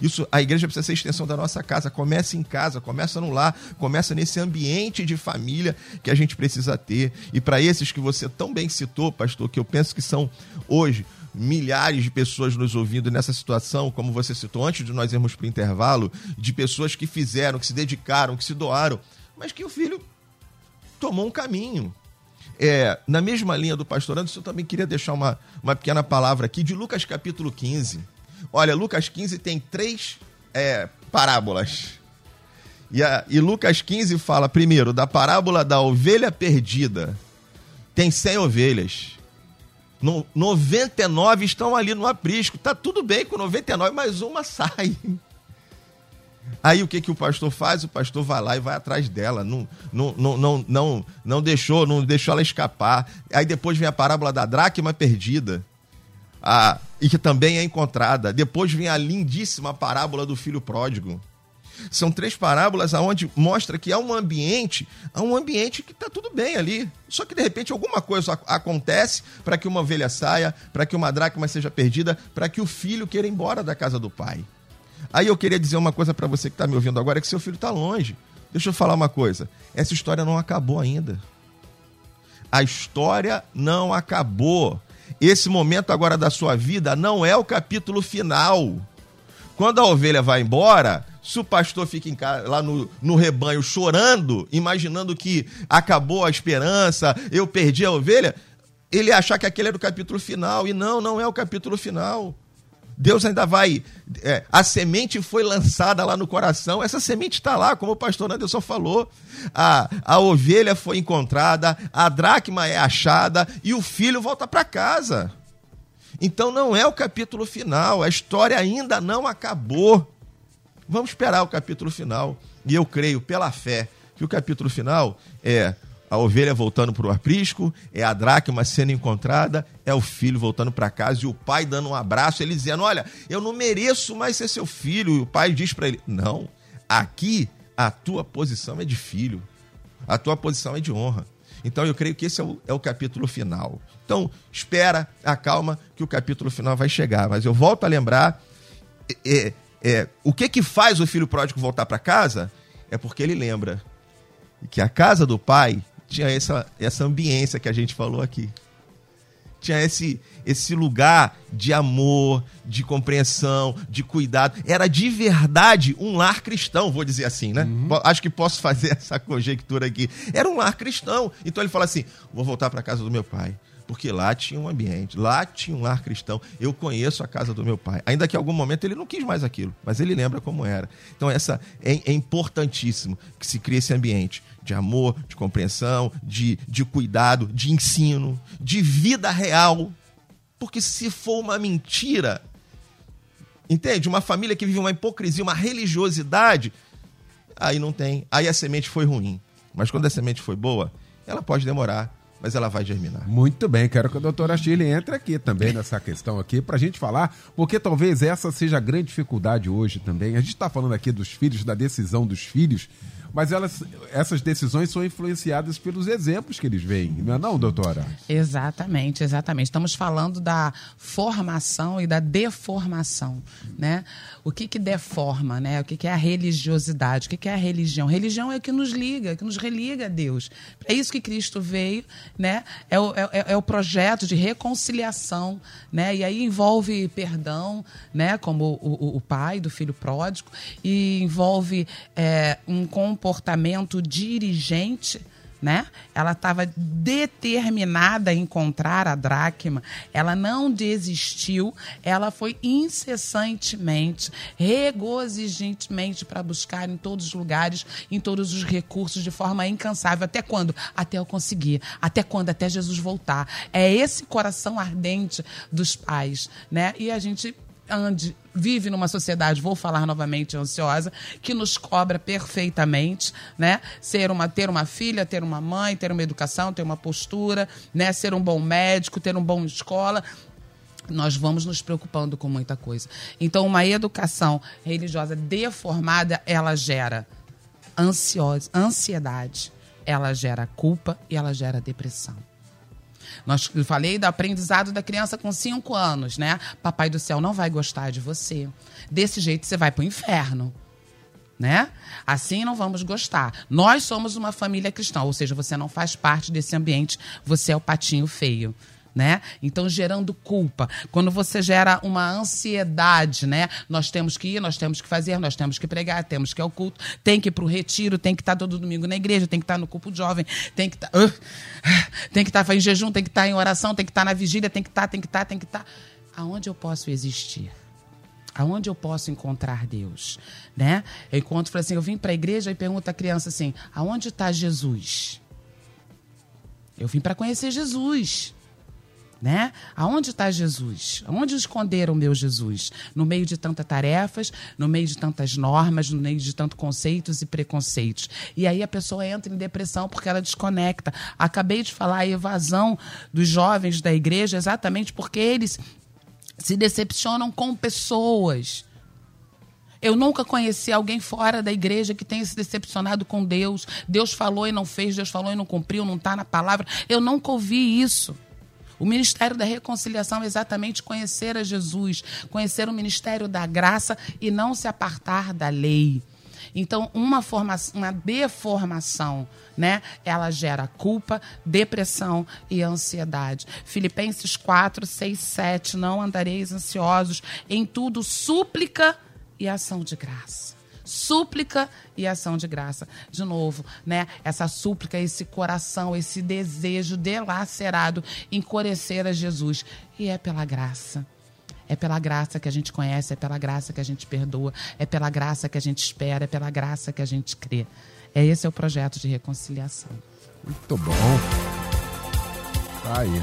[0.00, 1.90] Isso, a igreja precisa ser extensão da nossa casa.
[1.90, 6.76] Começa em casa, começa no lar, começa nesse ambiente de família que a gente precisa
[6.76, 7.12] ter.
[7.32, 10.28] E para esses que você tão bem citou, pastor, que eu penso que são
[10.66, 15.34] hoje milhares de pessoas nos ouvindo nessa situação, como você citou antes de nós irmos
[15.34, 19.00] para o intervalo, de pessoas que fizeram, que se dedicaram, que se doaram,
[19.36, 20.00] mas que o filho
[21.04, 21.94] tomou um caminho.
[22.58, 26.46] É, na mesma linha do pastor Anderson, eu também queria deixar uma, uma pequena palavra
[26.46, 28.00] aqui de Lucas capítulo 15.
[28.50, 30.18] Olha, Lucas 15 tem três
[30.54, 31.98] é, parábolas.
[32.90, 37.14] E, a, e Lucas 15 fala, primeiro, da parábola da ovelha perdida.
[37.94, 39.18] Tem 100 ovelhas.
[40.00, 42.56] No, 99 estão ali no aprisco.
[42.56, 44.96] Tá tudo bem com 99, mas uma sai.
[46.64, 47.84] Aí o que, que o pastor faz?
[47.84, 49.44] O pastor vai lá e vai atrás dela.
[49.44, 53.06] Não, não, não, não, não, não deixou, não deixou ela escapar.
[53.34, 55.62] Aí depois vem a parábola da dracma perdida
[56.42, 58.32] a, e que também é encontrada.
[58.32, 61.20] Depois vem a lindíssima parábola do filho pródigo.
[61.90, 66.30] São três parábolas aonde mostra que há um ambiente, há um ambiente que está tudo
[66.32, 66.90] bem ali.
[67.10, 71.12] Só que de repente alguma coisa acontece para que uma ovelha saia, para que uma
[71.12, 74.42] dracma seja perdida, para que o filho queira ir embora da casa do pai.
[75.14, 77.28] Aí eu queria dizer uma coisa para você que está me ouvindo agora, é que
[77.28, 78.16] seu filho está longe.
[78.50, 79.48] Deixa eu falar uma coisa.
[79.72, 81.20] Essa história não acabou ainda.
[82.50, 84.80] A história não acabou.
[85.20, 88.76] Esse momento agora da sua vida não é o capítulo final.
[89.56, 94.48] Quando a ovelha vai embora, se o pastor fica casa, lá no, no rebanho chorando,
[94.50, 98.34] imaginando que acabou a esperança, eu perdi a ovelha,
[98.90, 100.66] ele achar que aquele era o capítulo final.
[100.66, 102.34] E não, não é o capítulo final.
[102.96, 103.82] Deus ainda vai.
[104.22, 108.30] É, a semente foi lançada lá no coração, essa semente está lá, como o pastor
[108.32, 109.10] Anderson falou.
[109.54, 115.32] A, a ovelha foi encontrada, a dracma é achada e o filho volta para casa.
[116.20, 120.10] Então não é o capítulo final, a história ainda não acabou.
[120.88, 122.36] Vamos esperar o capítulo final.
[122.66, 125.74] E eu creio, pela fé, que o capítulo final é
[126.10, 130.70] a ovelha voltando para o aprisco, é a dracma sendo encontrada, é o filho voltando
[130.70, 134.36] para casa e o pai dando um abraço, ele dizendo: Olha, eu não mereço mais
[134.36, 135.16] ser seu filho.
[135.16, 136.48] E o pai diz para ele: Não,
[136.88, 139.42] aqui a tua posição é de filho,
[140.06, 141.26] a tua posição é de honra.
[141.64, 143.80] Então eu creio que esse é o, é o capítulo final.
[144.04, 147.28] Então espera, acalma, que o capítulo final vai chegar.
[147.28, 148.42] Mas eu volto a lembrar:
[149.24, 149.52] é,
[149.82, 152.52] é, o que, que faz o filho pródigo voltar para casa?
[152.90, 153.82] É porque ele lembra
[154.70, 155.82] que a casa do pai
[156.14, 158.48] tinha essa, essa ambiência que a gente falou aqui.
[159.60, 164.62] Tinha esse, esse lugar de amor, de compreensão, de cuidado.
[164.66, 167.64] Era de verdade um lar cristão, vou dizer assim, né?
[167.64, 167.88] Uhum.
[168.04, 170.08] Acho que posso fazer essa conjectura aqui.
[170.32, 171.32] Era um lar cristão.
[171.44, 173.56] Então ele fala assim: vou voltar para casa do meu pai
[173.86, 176.40] porque lá tinha um ambiente, lá tinha um lar cristão.
[176.58, 178.00] Eu conheço a casa do meu pai.
[178.06, 180.88] Ainda que em algum momento ele não quis mais aquilo, mas ele lembra como era.
[181.16, 186.58] Então essa é, é importantíssimo que se crie esse ambiente de amor, de compreensão, de,
[186.66, 189.92] de cuidado, de ensino, de vida real.
[190.58, 192.40] Porque se for uma mentira,
[193.68, 194.08] entende?
[194.08, 196.72] Uma família que vive uma hipocrisia, uma religiosidade,
[197.54, 198.26] aí não tem.
[198.30, 199.40] Aí a semente foi ruim.
[199.74, 200.90] Mas quando a semente foi boa,
[201.26, 202.12] ela pode demorar
[202.44, 203.26] mas ela vai germinar.
[203.26, 206.78] Muito bem, quero que a doutora Shirley entre aqui também nessa questão aqui para a
[206.78, 210.36] gente falar, porque talvez essa seja a grande dificuldade hoje também.
[210.36, 212.86] A gente está falando aqui dos filhos, da decisão dos filhos,
[213.34, 213.82] mas elas,
[214.12, 218.06] essas decisões são influenciadas pelos exemplos que eles veem, não é não, doutora?
[218.28, 219.66] Exatamente, exatamente.
[219.66, 223.42] Estamos falando da formação e da deformação,
[223.76, 224.04] né?
[224.44, 225.80] O que que deforma, né?
[225.80, 227.26] O que que é a religiosidade?
[227.26, 228.06] O que que é a religião?
[228.06, 230.48] Religião é o que nos liga, que nos religa a Deus.
[230.84, 232.04] É isso que Cristo veio,
[232.38, 232.62] né?
[232.88, 235.60] É o, é, é o projeto de reconciliação,
[235.90, 236.14] né?
[236.14, 238.38] E aí envolve perdão, né?
[238.38, 240.52] Como o, o, o pai do filho pródigo,
[240.84, 245.18] e envolve é, um comportamento comportamento dirigente,
[245.62, 245.86] né?
[246.14, 256.42] Ela estava determinada a encontrar a dracma, ela não desistiu, ela foi incessantemente, regozijantemente para
[256.42, 260.26] buscar em todos os lugares, em todos os recursos, de forma incansável.
[260.26, 260.76] Até quando?
[260.94, 261.80] Até eu conseguir.
[262.02, 262.50] Até quando?
[262.50, 263.48] Até Jesus voltar.
[263.72, 266.92] É esse coração ardente dos pais, né?
[266.98, 267.56] E a gente
[267.88, 271.12] ande, vive numa sociedade, vou falar novamente, ansiosa,
[271.42, 273.80] que nos cobra perfeitamente, né?
[274.00, 278.12] Ser uma, ter uma filha, ter uma mãe, ter uma educação, ter uma postura, né?
[278.12, 280.22] Ser um bom médico, ter uma boa escola.
[281.08, 283.08] nós vamos nos preocupando com muita coisa.
[283.38, 287.26] Então, uma educação religiosa deformada, ela gera
[287.98, 289.70] ansiosa, ansiedade,
[290.06, 292.53] ela gera culpa e ela gera depressão.
[293.46, 296.58] Nós eu falei do aprendizado da criança com 5 anos, né?
[296.82, 298.68] Papai do céu não vai gostar de você.
[299.10, 300.72] Desse jeito você vai para o inferno.
[301.56, 301.88] Né?
[302.26, 303.52] Assim não vamos gostar.
[303.70, 307.76] Nós somos uma família cristã, ou seja, você não faz parte desse ambiente, você é
[307.76, 308.74] o patinho feio
[309.14, 309.40] né?
[309.62, 310.88] Então gerando culpa.
[311.10, 313.68] Quando você gera uma ansiedade, né?
[313.88, 316.64] Nós temos que ir, nós temos que fazer, nós temos que pregar, temos que ir
[316.64, 319.46] ao culto, tem que ir para o retiro, tem que estar todo domingo na igreja,
[319.46, 320.44] tem que estar no culto jovem,
[320.74, 321.32] tem que estar, uh,
[322.32, 324.68] tem que estar em jejum, tem que estar em oração, tem que estar na vigília,
[324.68, 325.86] tem que estar, tem que estar, tem que estar.
[326.36, 327.70] Aonde eu posso existir?
[328.54, 330.38] Aonde eu posso encontrar Deus,
[330.76, 331.02] né?
[331.30, 334.50] Eu encontro, assim, eu vim para a igreja e pergunto à criança assim: aonde está
[334.52, 335.40] Jesus?
[336.96, 338.54] Eu vim para conhecer Jesus
[339.44, 339.74] né?
[339.94, 341.22] Aonde está Jesus?
[341.26, 342.90] Aonde esconderam meu Jesus?
[343.14, 347.42] No meio de tantas tarefas, no meio de tantas normas, no meio de tantos conceitos
[347.42, 348.30] e preconceitos.
[348.56, 351.12] E aí a pessoa entra em depressão porque ela desconecta.
[351.38, 352.98] Acabei de falar a evasão
[353.34, 355.78] dos jovens da igreja exatamente porque eles
[356.56, 358.86] se decepcionam com pessoas.
[360.00, 363.86] Eu nunca conheci alguém fora da igreja que tenha se decepcionado com Deus.
[364.08, 366.86] Deus falou e não fez, Deus falou e não cumpriu, não está na palavra.
[367.10, 368.34] Eu nunca ouvi isso.
[369.04, 374.50] O ministério da reconciliação é exatamente conhecer a Jesus, conhecer o ministério da graça e
[374.50, 376.22] não se apartar da lei.
[376.74, 379.46] Então, uma, formação, uma deformação,
[379.76, 380.00] né?
[380.24, 383.66] Ela gera culpa, depressão e ansiedade.
[383.84, 385.96] Filipenses 4, 6, 7.
[385.98, 389.18] Não andareis ansiosos, em tudo súplica
[389.60, 390.73] e ação de graça
[391.04, 393.06] súplica e ação de graça.
[393.30, 394.26] De novo, né?
[394.42, 399.84] Essa súplica, esse coração, esse desejo delacerado em conhecer a Jesus.
[400.18, 401.24] E é pela graça.
[401.86, 405.04] É pela graça que a gente conhece, é pela graça que a gente perdoa, é
[405.04, 407.86] pela graça que a gente espera, é pela graça que a gente crê.
[408.34, 410.10] É esse é o projeto de reconciliação.
[410.64, 411.12] Muito bom.
[413.02, 413.42] Tá aí.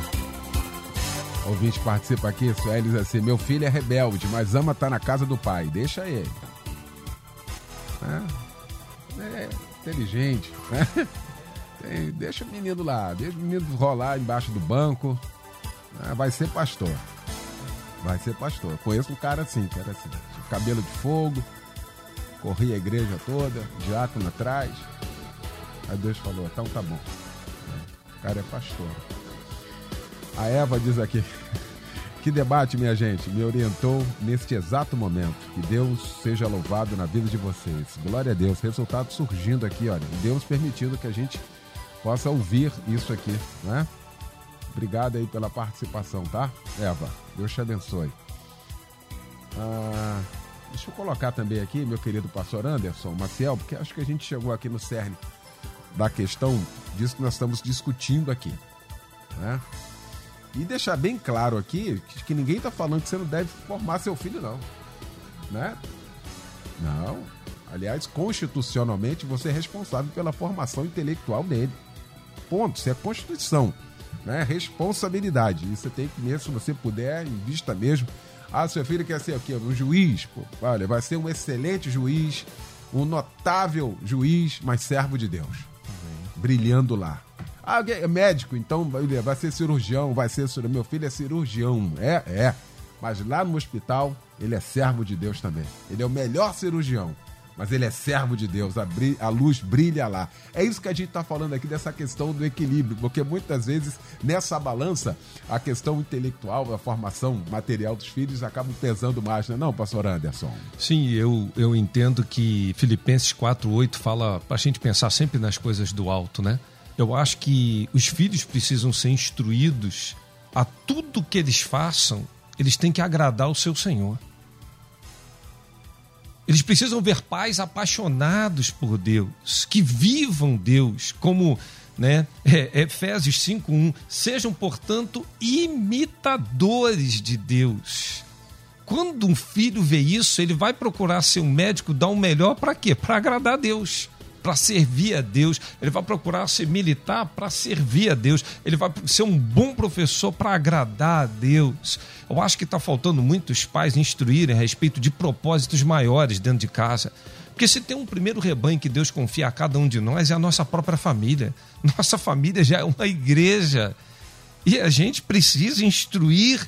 [1.46, 5.00] Ouvinte participa aqui, Sueli diz assim: meu filho é rebelde, mas ama estar tá na
[5.00, 5.66] casa do pai.
[5.66, 6.30] Deixa ele
[8.02, 8.28] né?
[9.20, 9.50] É
[9.82, 11.08] inteligente, né?
[11.82, 15.20] Tem, deixa o menino lá, deixa o menino rolar embaixo do banco.
[15.94, 16.14] Né?
[16.16, 16.96] Vai ser pastor.
[18.04, 18.78] Vai ser pastor.
[18.80, 20.10] Conheço um cara assim, era assim,
[20.50, 21.44] cabelo de fogo,
[22.42, 24.72] corria a igreja toda, diácono atrás.
[25.90, 27.00] Aí Deus falou, então tá bom.
[28.18, 28.90] O cara é pastor.
[30.38, 31.24] A Eva diz aqui,
[32.22, 35.36] que debate, minha gente, me orientou neste exato momento.
[35.56, 37.98] Que Deus seja louvado na vida de vocês.
[38.04, 38.62] Glória a Deus.
[38.62, 40.06] Resultado surgindo aqui, olha.
[40.22, 41.40] Deus permitindo que a gente
[42.04, 43.88] possa ouvir isso aqui, né?
[44.72, 46.50] Obrigado aí pela participação, tá?
[46.80, 48.12] Eva, Deus te abençoe.
[49.58, 50.22] Ah,
[50.70, 54.24] deixa eu colocar também aqui, meu querido pastor Anderson Maciel, porque acho que a gente
[54.24, 55.18] chegou aqui no cerne
[55.96, 56.58] da questão
[56.96, 58.54] disso que nós estamos discutindo aqui,
[59.40, 59.60] né?
[60.56, 64.00] E deixar bem claro aqui que, que ninguém está falando que você não deve formar
[64.00, 64.60] seu filho, não.
[65.50, 65.76] Né?
[66.82, 67.24] Não.
[67.72, 71.72] Aliás, constitucionalmente, você é responsável pela formação intelectual dele.
[72.50, 72.78] Ponto.
[72.78, 73.74] Isso é Constituição.
[74.26, 74.44] Né?
[74.44, 75.66] Responsabilidade.
[75.66, 78.08] E você tem que, mesmo se você puder, em vista mesmo.
[78.52, 79.54] Ah, seu filho quer ser o quê?
[79.54, 80.26] Um juiz?
[80.26, 82.46] Pô, olha, vai ser um excelente juiz,
[82.94, 85.58] um notável juiz, mas servo de Deus.
[86.36, 87.22] Brilhando lá.
[87.64, 88.90] Ah, é médico, então
[89.24, 90.48] vai ser cirurgião, vai ser.
[90.70, 91.92] Meu filho é cirurgião.
[92.00, 92.56] É, é.
[93.02, 95.66] Mas lá no hospital, ele é servo de Deus também.
[95.90, 97.16] Ele é o melhor cirurgião.
[97.58, 98.88] Mas ele é servo de Deus, a,
[99.20, 100.30] a luz brilha lá.
[100.54, 104.00] É isso que a gente está falando aqui dessa questão do equilíbrio, porque muitas vezes
[104.24, 105.18] nessa balança,
[105.50, 110.08] a questão intelectual, a formação material dos filhos acabam pesando mais, não é, não, pastor
[110.08, 110.52] Anderson?
[110.80, 115.92] Sim, eu, eu entendo que Filipenses 4,8 fala para a gente pensar sempre nas coisas
[115.92, 116.60] do alto, né?
[117.02, 120.16] Eu acho que os filhos precisam ser instruídos
[120.54, 122.28] a tudo que eles façam,
[122.60, 124.20] eles têm que agradar o seu Senhor.
[126.48, 131.58] Eles precisam ver pais apaixonados por Deus, que vivam Deus, como
[131.98, 138.24] né, é, Efésios 5:1, sejam, portanto, imitadores de Deus.
[138.86, 142.54] Quando um filho vê isso, ele vai procurar ser um médico, dar o um melhor
[142.54, 142.94] para quê?
[142.94, 144.08] Para agradar a Deus
[144.42, 148.92] para servir a Deus, ele vai procurar ser militar para servir a Deus, ele vai
[149.06, 152.00] ser um bom professor para agradar a Deus.
[152.30, 156.68] Eu acho que está faltando muitos pais instruírem a respeito de propósitos maiores dentro de
[156.68, 157.12] casa.
[157.54, 160.34] Porque se tem um primeiro rebanho que Deus confia a cada um de nós, é
[160.34, 161.54] a nossa própria família.
[161.98, 163.96] Nossa família já é uma igreja.
[164.66, 166.68] E a gente precisa instruir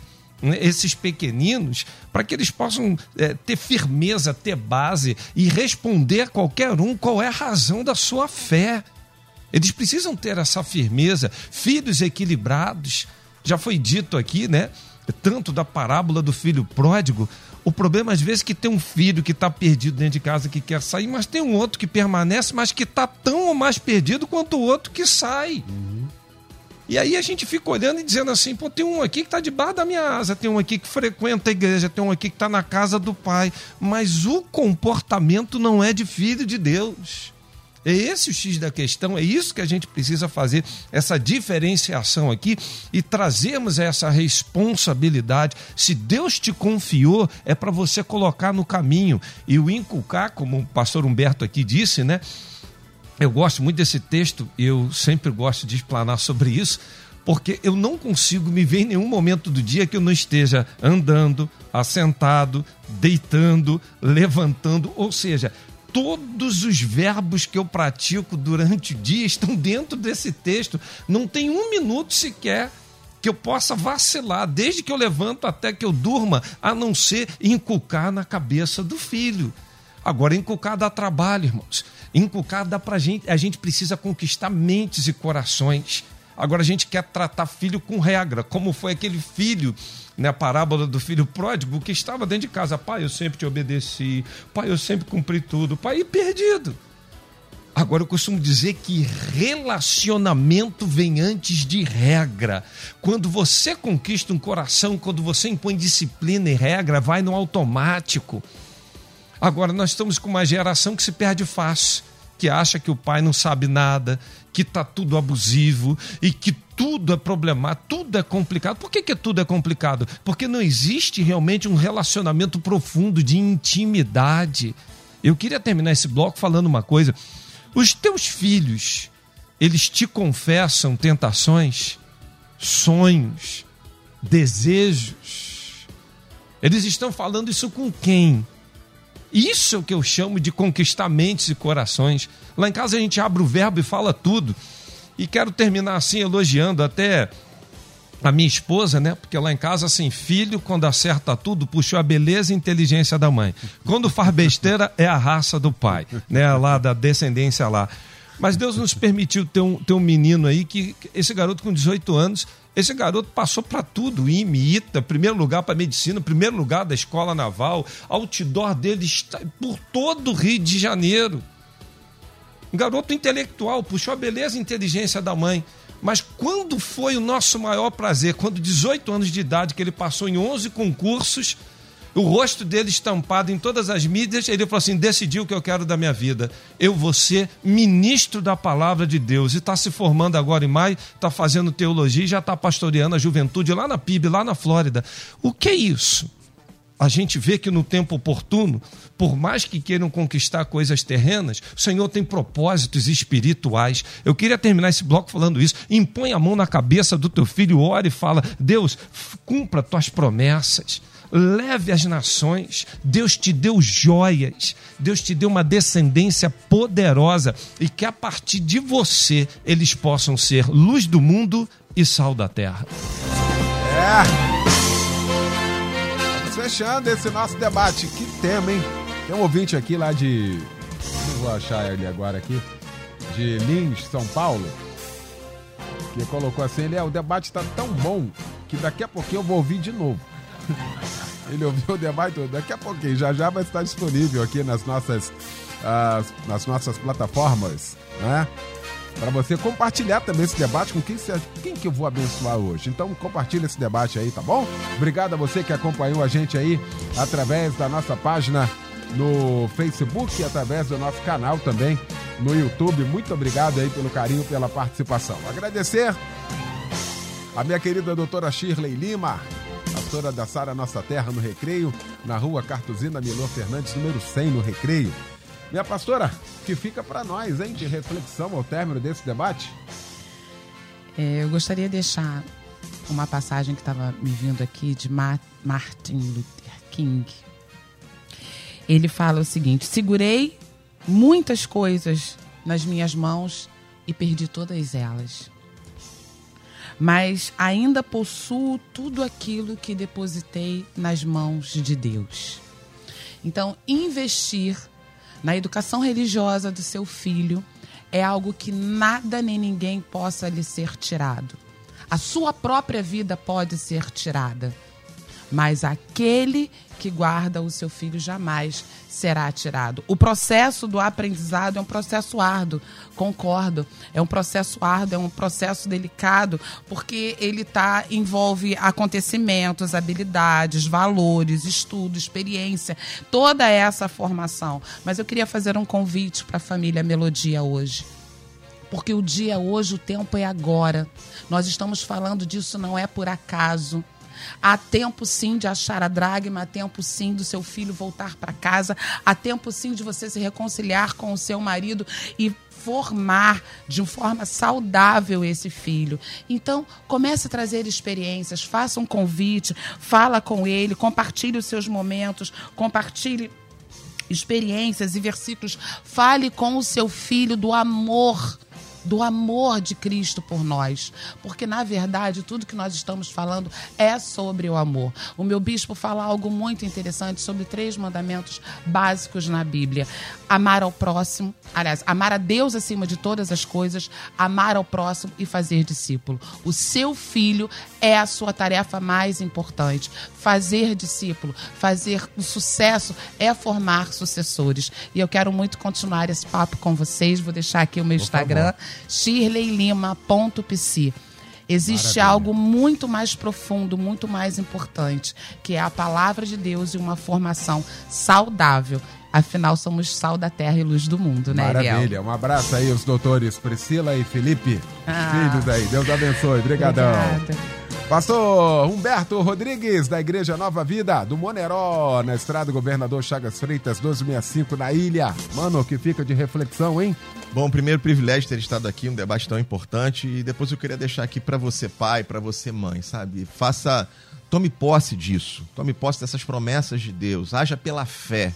[0.59, 6.79] esses pequeninos para que eles possam é, ter firmeza, ter base e responder a qualquer
[6.79, 8.83] um qual é a razão da sua fé.
[9.51, 13.07] Eles precisam ter essa firmeza, filhos equilibrados.
[13.43, 14.69] Já foi dito aqui, né?
[15.21, 17.29] Tanto da parábola do filho pródigo.
[17.63, 20.49] O problema, às vezes, é que tem um filho que está perdido dentro de casa
[20.49, 23.77] que quer sair, mas tem um outro que permanece, mas que está tão ou mais
[23.77, 25.63] perdido quanto o outro que sai.
[25.67, 26.07] Uhum.
[26.87, 29.39] E aí a gente fica olhando e dizendo assim: pô, tem um aqui que está
[29.39, 32.35] debaixo da minha asa, tem um aqui que frequenta a igreja, tem um aqui que
[32.35, 33.51] está na casa do pai.
[33.79, 37.33] Mas o comportamento não é de filho de Deus.
[37.85, 42.31] É esse o X da questão, é isso que a gente precisa fazer, essa diferenciação
[42.31, 42.55] aqui
[42.93, 45.57] e trazermos essa responsabilidade.
[45.75, 50.65] Se Deus te confiou, é para você colocar no caminho e o inculcar, como o
[50.65, 52.21] pastor Humberto aqui disse, né?
[53.19, 56.79] Eu gosto muito desse texto, eu sempre gosto de explanar sobre isso,
[57.23, 60.67] porque eu não consigo me ver em nenhum momento do dia que eu não esteja
[60.81, 62.65] andando, assentado,
[62.99, 65.53] deitando, levantando, ou seja,
[65.93, 70.81] todos os verbos que eu pratico durante o dia estão dentro desse texto.
[71.07, 72.71] Não tem um minuto sequer
[73.21, 77.29] que eu possa vacilar, desde que eu levanto até que eu durma, a não ser
[77.39, 79.53] inculcar na cabeça do filho.
[80.03, 81.85] Agora, inculcar dá trabalho, irmãos.
[82.13, 83.29] Inculcar dá pra gente.
[83.29, 86.03] A gente precisa conquistar mentes e corações.
[86.35, 89.75] Agora a gente quer tratar filho com regra, como foi aquele filho
[90.17, 92.77] né, a parábola do filho pródigo que estava dentro de casa.
[92.77, 94.25] Pai, eu sempre te obedeci.
[94.53, 95.77] Pai, eu sempre cumpri tudo.
[95.77, 96.75] Pai, e perdido.
[97.75, 102.63] Agora eu costumo dizer que relacionamento vem antes de regra.
[103.01, 108.43] Quando você conquista um coração, quando você impõe disciplina e regra, vai no automático.
[109.43, 112.01] Agora nós estamos com uma geração que se perde fácil,
[112.37, 114.17] que acha que o pai não sabe nada,
[114.53, 118.77] que está tudo abusivo e que tudo é problemático, tudo é complicado.
[118.77, 120.07] Por que, que tudo é complicado?
[120.23, 124.73] Porque não existe realmente um relacionamento profundo de intimidade.
[125.21, 127.13] Eu queria terminar esse bloco falando uma coisa.
[127.75, 129.11] Os teus filhos,
[129.59, 131.99] eles te confessam tentações,
[132.57, 133.65] sonhos,
[134.21, 135.85] desejos.
[136.61, 138.47] Eles estão falando isso com quem?
[139.33, 142.29] Isso é o que eu chamo de conquistar mentes e corações.
[142.55, 144.55] Lá em casa a gente abre o verbo e fala tudo.
[145.17, 147.29] E quero terminar assim elogiando até
[148.23, 149.15] a minha esposa, né?
[149.15, 153.29] Porque lá em casa, assim, filho, quando acerta tudo, puxou a beleza e inteligência da
[153.29, 153.53] mãe.
[153.85, 156.53] Quando faz besteira, é a raça do pai, né?
[156.53, 157.89] Lá da descendência lá.
[158.39, 162.15] Mas Deus nos permitiu ter um, ter um menino aí que, esse garoto com 18
[162.15, 166.95] anos, esse garoto passou para tudo, IME, ITA, primeiro lugar para medicina, primeiro lugar da
[166.95, 171.43] escola naval, outdoor dele está por todo o Rio de Janeiro.
[172.73, 175.63] Um garoto intelectual, puxou a beleza e inteligência da mãe.
[176.01, 178.33] Mas quando foi o nosso maior prazer?
[178.33, 181.55] Quando 18 anos de idade, que ele passou em 11 concursos,
[182.15, 185.61] o rosto dele estampado em todas as mídias, ele falou assim: decidi o que eu
[185.61, 186.51] quero da minha vida.
[186.79, 189.53] Eu vou ser ministro da palavra de Deus.
[189.53, 193.19] E está se formando agora em maio, está fazendo teologia e já está pastoreando a
[193.19, 195.03] juventude lá na PIB, lá na Flórida.
[195.41, 196.29] O que é isso?
[196.99, 198.81] a gente vê que no tempo oportuno,
[199.17, 204.05] por mais que queiram conquistar coisas terrenas, o Senhor tem propósitos espirituais.
[204.23, 205.75] Eu queria terminar esse bloco falando isso.
[205.89, 208.97] Impõe a mão na cabeça do teu filho, ore e fala: Deus,
[209.45, 211.01] cumpra tuas promessas.
[211.33, 212.85] Leve as nações.
[213.03, 214.75] Deus te deu joias.
[214.99, 220.67] Deus te deu uma descendência poderosa e que a partir de você eles possam ser
[220.67, 222.85] luz do mundo e sal da terra.
[223.95, 224.63] É
[226.63, 228.07] fechando esse nosso debate.
[228.07, 228.81] Que tema, hein?
[229.27, 230.59] Tem um ouvinte aqui lá de.
[231.39, 232.61] Vou achar ele agora aqui.
[233.35, 234.65] De Lins, São Paulo.
[236.13, 238.29] Que colocou assim: ele é, o debate está tão bom
[238.67, 240.19] que daqui a pouquinho eu vou ouvir de novo.
[241.53, 242.51] ele ouviu o debate todo.
[242.51, 245.31] Daqui a pouquinho, já já vai estar disponível aqui nas nossas,
[246.47, 248.47] nas nossas plataformas, né?
[249.19, 251.15] para você compartilhar também esse debate com quem,
[251.61, 252.89] quem que eu vou abençoar hoje.
[252.89, 254.67] Então compartilha esse debate aí, tá bom?
[254.97, 256.79] Obrigado a você que acompanhou a gente aí
[257.17, 258.69] através da nossa página
[259.15, 261.99] no Facebook e através do nosso canal também
[262.39, 263.03] no YouTube.
[263.03, 265.37] Muito obrigado aí pelo carinho, pela participação.
[265.49, 266.15] Agradecer
[267.55, 269.39] a minha querida doutora Shirley Lima,
[269.93, 271.93] pastora da Sara Nossa Terra no Recreio,
[272.25, 275.13] na rua Cartuzina Milor Fernandes, número 100 no Recreio.
[275.71, 276.31] Minha pastora,
[276.65, 279.71] que fica para nós, hein, de reflexão ao término desse debate?
[281.15, 282.43] É, eu gostaria de deixar
[283.07, 287.25] uma passagem que estava me vindo aqui de Martin Luther King.
[288.89, 290.57] Ele fala o seguinte: segurei
[291.07, 292.35] muitas coisas
[292.65, 293.69] nas minhas mãos
[294.07, 295.52] e perdi todas elas.
[297.03, 302.61] Mas ainda possuo tudo aquilo que depositei nas mãos de Deus.
[303.43, 304.77] Então, investir
[305.43, 307.61] na educação religiosa do seu filho
[308.09, 311.57] é algo que nada nem ninguém possa lhe ser tirado.
[312.09, 314.73] A sua própria vida pode ser tirada,
[315.51, 316.71] mas aquele
[317.03, 320.01] que guarda o seu filho jamais será tirado.
[320.07, 322.81] O processo do aprendizado é um processo árduo,
[323.13, 323.85] concordo.
[324.13, 331.65] É um processo árduo, é um processo delicado, porque ele tá envolve acontecimentos, habilidades, valores,
[331.65, 332.95] estudo, experiência,
[333.29, 334.81] toda essa formação.
[335.03, 338.05] Mas eu queria fazer um convite para a família Melodia hoje
[338.93, 341.07] porque o dia hoje, o tempo é agora.
[341.49, 344.03] Nós estamos falando disso não é por acaso.
[344.61, 348.53] Há tempo sim de achar a dragma, há tempo sim do seu filho voltar para
[348.53, 352.05] casa, há tempo sim de você se reconciliar com o seu marido
[352.37, 356.19] e formar de forma saudável esse filho.
[356.49, 362.51] Então, comece a trazer experiências, faça um convite, fala com ele, compartilhe os seus momentos,
[362.75, 363.49] compartilhe
[364.29, 365.77] experiências e versículos.
[366.03, 368.59] Fale com o seu filho do amor
[369.03, 371.11] do amor de Cristo por nós.
[371.41, 375.13] Porque, na verdade, tudo que nós estamos falando é sobre o amor.
[375.37, 380.07] O meu bispo fala algo muito interessante sobre três mandamentos básicos na Bíblia:
[380.47, 385.33] amar ao próximo, aliás, amar a Deus acima de todas as coisas, amar ao próximo
[385.37, 386.39] e fazer discípulo.
[386.63, 390.09] O seu filho é a sua tarefa mais importante.
[390.33, 394.91] Fazer discípulo, fazer o sucesso é formar sucessores.
[395.15, 397.39] E eu quero muito continuar esse papo com vocês.
[397.39, 398.73] Vou deixar aqui o meu Por Instagram.
[398.73, 401.13] Favor shirleylima.pc.
[401.67, 402.25] Existe Maravilha.
[402.25, 405.33] algo muito mais profundo, muito mais importante,
[405.63, 409.01] que é a palavra de Deus e uma formação saudável.
[409.31, 411.95] Afinal, somos sal da terra e luz do mundo, né, Maravilha.
[411.95, 412.23] Ariel?
[412.23, 415.49] Um abraço aí aos doutores Priscila e Felipe, ah.
[415.49, 415.87] filhos aí.
[415.87, 416.59] Deus abençoe.
[416.59, 417.11] Obrigadão.
[417.11, 417.82] Obrigada.
[418.09, 424.75] Pastor Humberto Rodrigues, da Igreja Nova Vida, do Moneró, na estrada Governador Chagas Freitas, 1265,
[424.75, 425.33] na ilha.
[425.55, 427.15] Mano, que fica de reflexão, hein?
[427.53, 430.27] Bom, primeiro privilégio ter estado aqui, um debate tão importante.
[430.27, 433.45] E depois eu queria deixar aqui para você, pai, para você, mãe, sabe?
[433.45, 434.07] Faça.
[434.49, 435.63] Tome posse disso.
[435.75, 437.53] Tome posse dessas promessas de Deus.
[437.53, 438.53] Haja pela fé.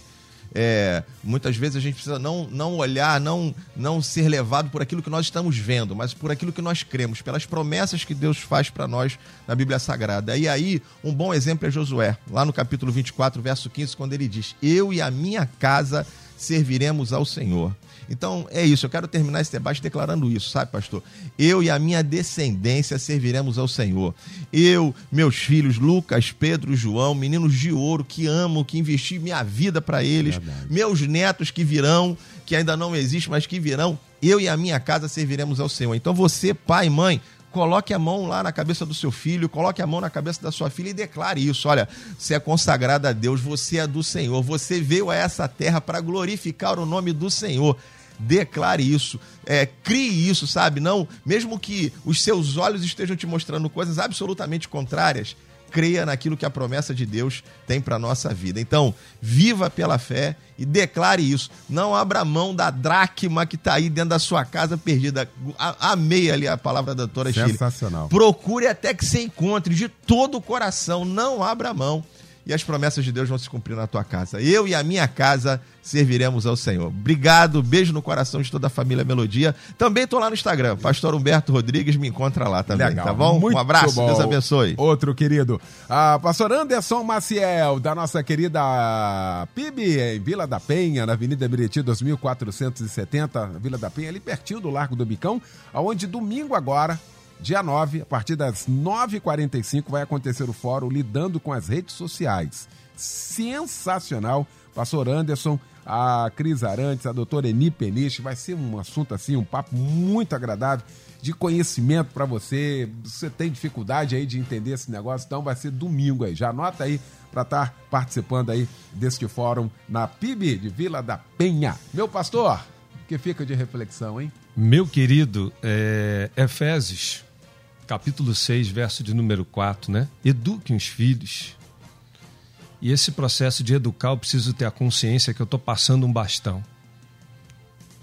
[0.54, 5.02] É, muitas vezes a gente precisa não, não olhar, não, não ser levado por aquilo
[5.02, 8.70] que nós estamos vendo, mas por aquilo que nós cremos, pelas promessas que Deus faz
[8.70, 10.36] para nós na Bíblia Sagrada.
[10.36, 14.28] E aí, um bom exemplo é Josué, lá no capítulo 24, verso 15, quando ele
[14.28, 17.74] diz: Eu e a minha casa serviremos ao Senhor.
[18.08, 21.02] Então é isso, eu quero terminar esse debate declarando isso, sabe, pastor?
[21.38, 24.14] Eu e a minha descendência serviremos ao Senhor.
[24.52, 29.80] Eu, meus filhos, Lucas, Pedro, João, meninos de ouro que amo, que investi minha vida
[29.80, 30.66] para eles, Verdade.
[30.70, 34.80] meus netos que virão, que ainda não existem, mas que virão, eu e a minha
[34.80, 35.94] casa serviremos ao Senhor.
[35.94, 39.82] Então você, pai e mãe, coloque a mão lá na cabeça do seu filho, coloque
[39.82, 41.68] a mão na cabeça da sua filha e declare isso.
[41.68, 41.88] Olha,
[42.18, 46.00] você é consagrado a Deus, você é do Senhor, você veio a essa terra para
[46.00, 47.76] glorificar o nome do Senhor
[48.18, 50.80] declare isso, é, crie isso, sabe?
[50.80, 55.36] Não, mesmo que os seus olhos estejam te mostrando coisas absolutamente contrárias,
[55.70, 58.60] creia naquilo que a promessa de Deus tem para nossa vida.
[58.60, 61.50] Então, viva pela fé e declare isso.
[61.68, 65.30] Não abra mão da dracma que está aí dentro da sua casa perdida.
[65.58, 68.08] Amei ali a palavra da doutora Sensacional.
[68.08, 68.18] Chile.
[68.18, 71.04] Procure até que você encontre de todo o coração.
[71.04, 72.04] Não abra mão
[72.48, 74.40] e as promessas de Deus vão se cumprir na tua casa.
[74.40, 76.86] Eu e a minha casa serviremos ao Senhor.
[76.86, 79.54] Obrigado, beijo no coração de toda a família Melodia.
[79.76, 83.38] Também estou lá no Instagram, Pastor Humberto Rodrigues, me encontra lá também, Legal, tá bom?
[83.38, 84.06] um abraço, bom.
[84.06, 84.74] Deus abençoe.
[84.78, 91.12] Outro querido, ah, Pastor Anderson Maciel, da nossa querida PIB, em Vila da Penha, na
[91.12, 95.40] Avenida Meriti 2470, Vila da Penha, ali pertinho do Largo do Bicão,
[95.70, 96.98] aonde domingo agora
[97.40, 102.68] Dia 9, a partir das 9h45, vai acontecer o fórum Lidando com as Redes Sociais.
[102.96, 104.46] Sensacional.
[104.74, 108.22] Pastor Anderson, a Cris Arantes, a doutora Eni Peniche.
[108.22, 110.84] Vai ser um assunto assim, um papo muito agradável
[111.22, 112.88] de conhecimento para você.
[113.04, 116.34] Você tem dificuldade aí de entender esse negócio, então vai ser domingo aí.
[116.34, 121.18] Já anota aí para estar tá participando aí deste fórum na PIB de Vila da
[121.18, 121.76] Penha.
[121.94, 122.60] Meu pastor,
[123.06, 124.30] que fica de reflexão, hein?
[124.56, 127.27] Meu querido, é, Efésios
[127.88, 130.06] capítulo 6, verso de número 4, né?
[130.22, 131.56] Eduquem os filhos.
[132.82, 136.12] E esse processo de educar, eu preciso ter a consciência que eu estou passando um
[136.12, 136.62] bastão.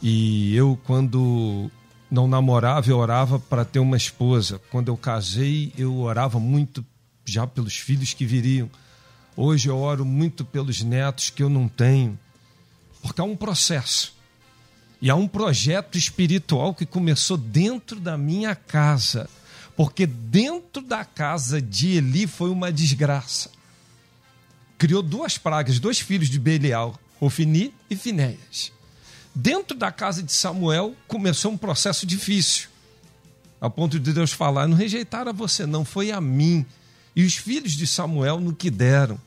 [0.02, 1.70] E eu, quando
[2.10, 4.60] não namorava, eu orava para ter uma esposa.
[4.72, 6.84] Quando eu casei, eu orava muito
[7.24, 8.70] já pelos filhos que viriam.
[9.38, 12.18] Hoje eu oro muito pelos netos que eu não tenho.
[13.04, 14.16] Porque há um processo.
[15.00, 19.30] E há um projeto espiritual que começou dentro da minha casa
[19.76, 23.52] Porque dentro da casa de Eli foi uma desgraça.
[24.78, 28.72] Criou duas pragas, dois filhos de Belial, Ofini e Finéias.
[29.34, 32.70] Dentro da casa de Samuel começou um processo difícil.
[33.60, 36.66] A ponto de Deus falar: não rejeitaram você, não, foi a mim.
[37.16, 39.20] E os filhos de Samuel no que deram.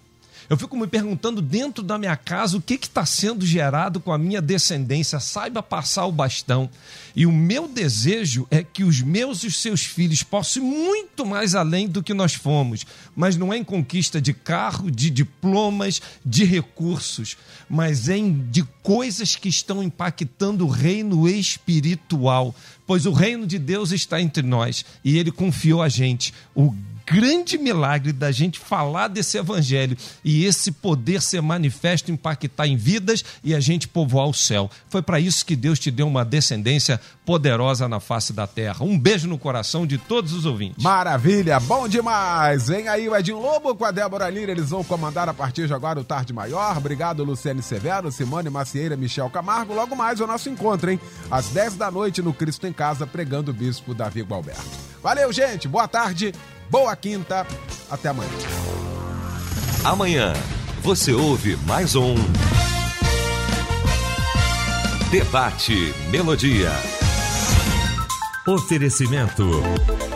[0.49, 4.17] Eu fico me perguntando dentro da minha casa o que está sendo gerado com a
[4.17, 5.21] minha descendência.
[5.21, 6.71] Saiba passar o bastão.
[7.15, 11.27] E o meu desejo é que os meus e os seus filhos possam ir muito
[11.27, 12.87] mais além do que nós fomos.
[13.15, 17.37] Mas não é em conquista de carro, de diplomas, de recursos,
[17.69, 22.55] mas é em de coisas que estão impactando o reino espiritual.
[22.87, 26.75] Pois o reino de Deus está entre nós e ele confiou a gente o
[27.11, 33.25] grande milagre da gente falar desse evangelho e esse poder ser manifesto, impactar em vidas
[33.43, 34.71] e a gente povoar o céu.
[34.89, 38.85] Foi para isso que Deus te deu uma descendência poderosa na face da terra.
[38.85, 40.83] Um beijo no coração de todos os ouvintes.
[40.83, 42.69] Maravilha, bom demais.
[42.69, 45.75] Vem aí o Edinho Lobo com a Débora Lira, eles vão comandar a partir de
[45.75, 46.77] agora o Tarde Maior.
[46.77, 49.75] Obrigado, Luciane Severo, Simone Macieira, Michel Camargo.
[49.75, 51.01] Logo mais o nosso encontro, hein?
[51.31, 54.89] Às 10 da noite no Cristo em Casa, pregando o bispo Davi Gualberto.
[55.03, 55.69] Valeu, gente.
[55.69, 56.33] Boa tarde.
[56.71, 57.47] Boa quinta,
[57.91, 58.31] até amanhã.
[59.85, 60.33] Amanhã
[60.83, 62.15] você ouve mais um
[65.11, 66.71] Debate Melodia.
[68.47, 69.51] Oferecimento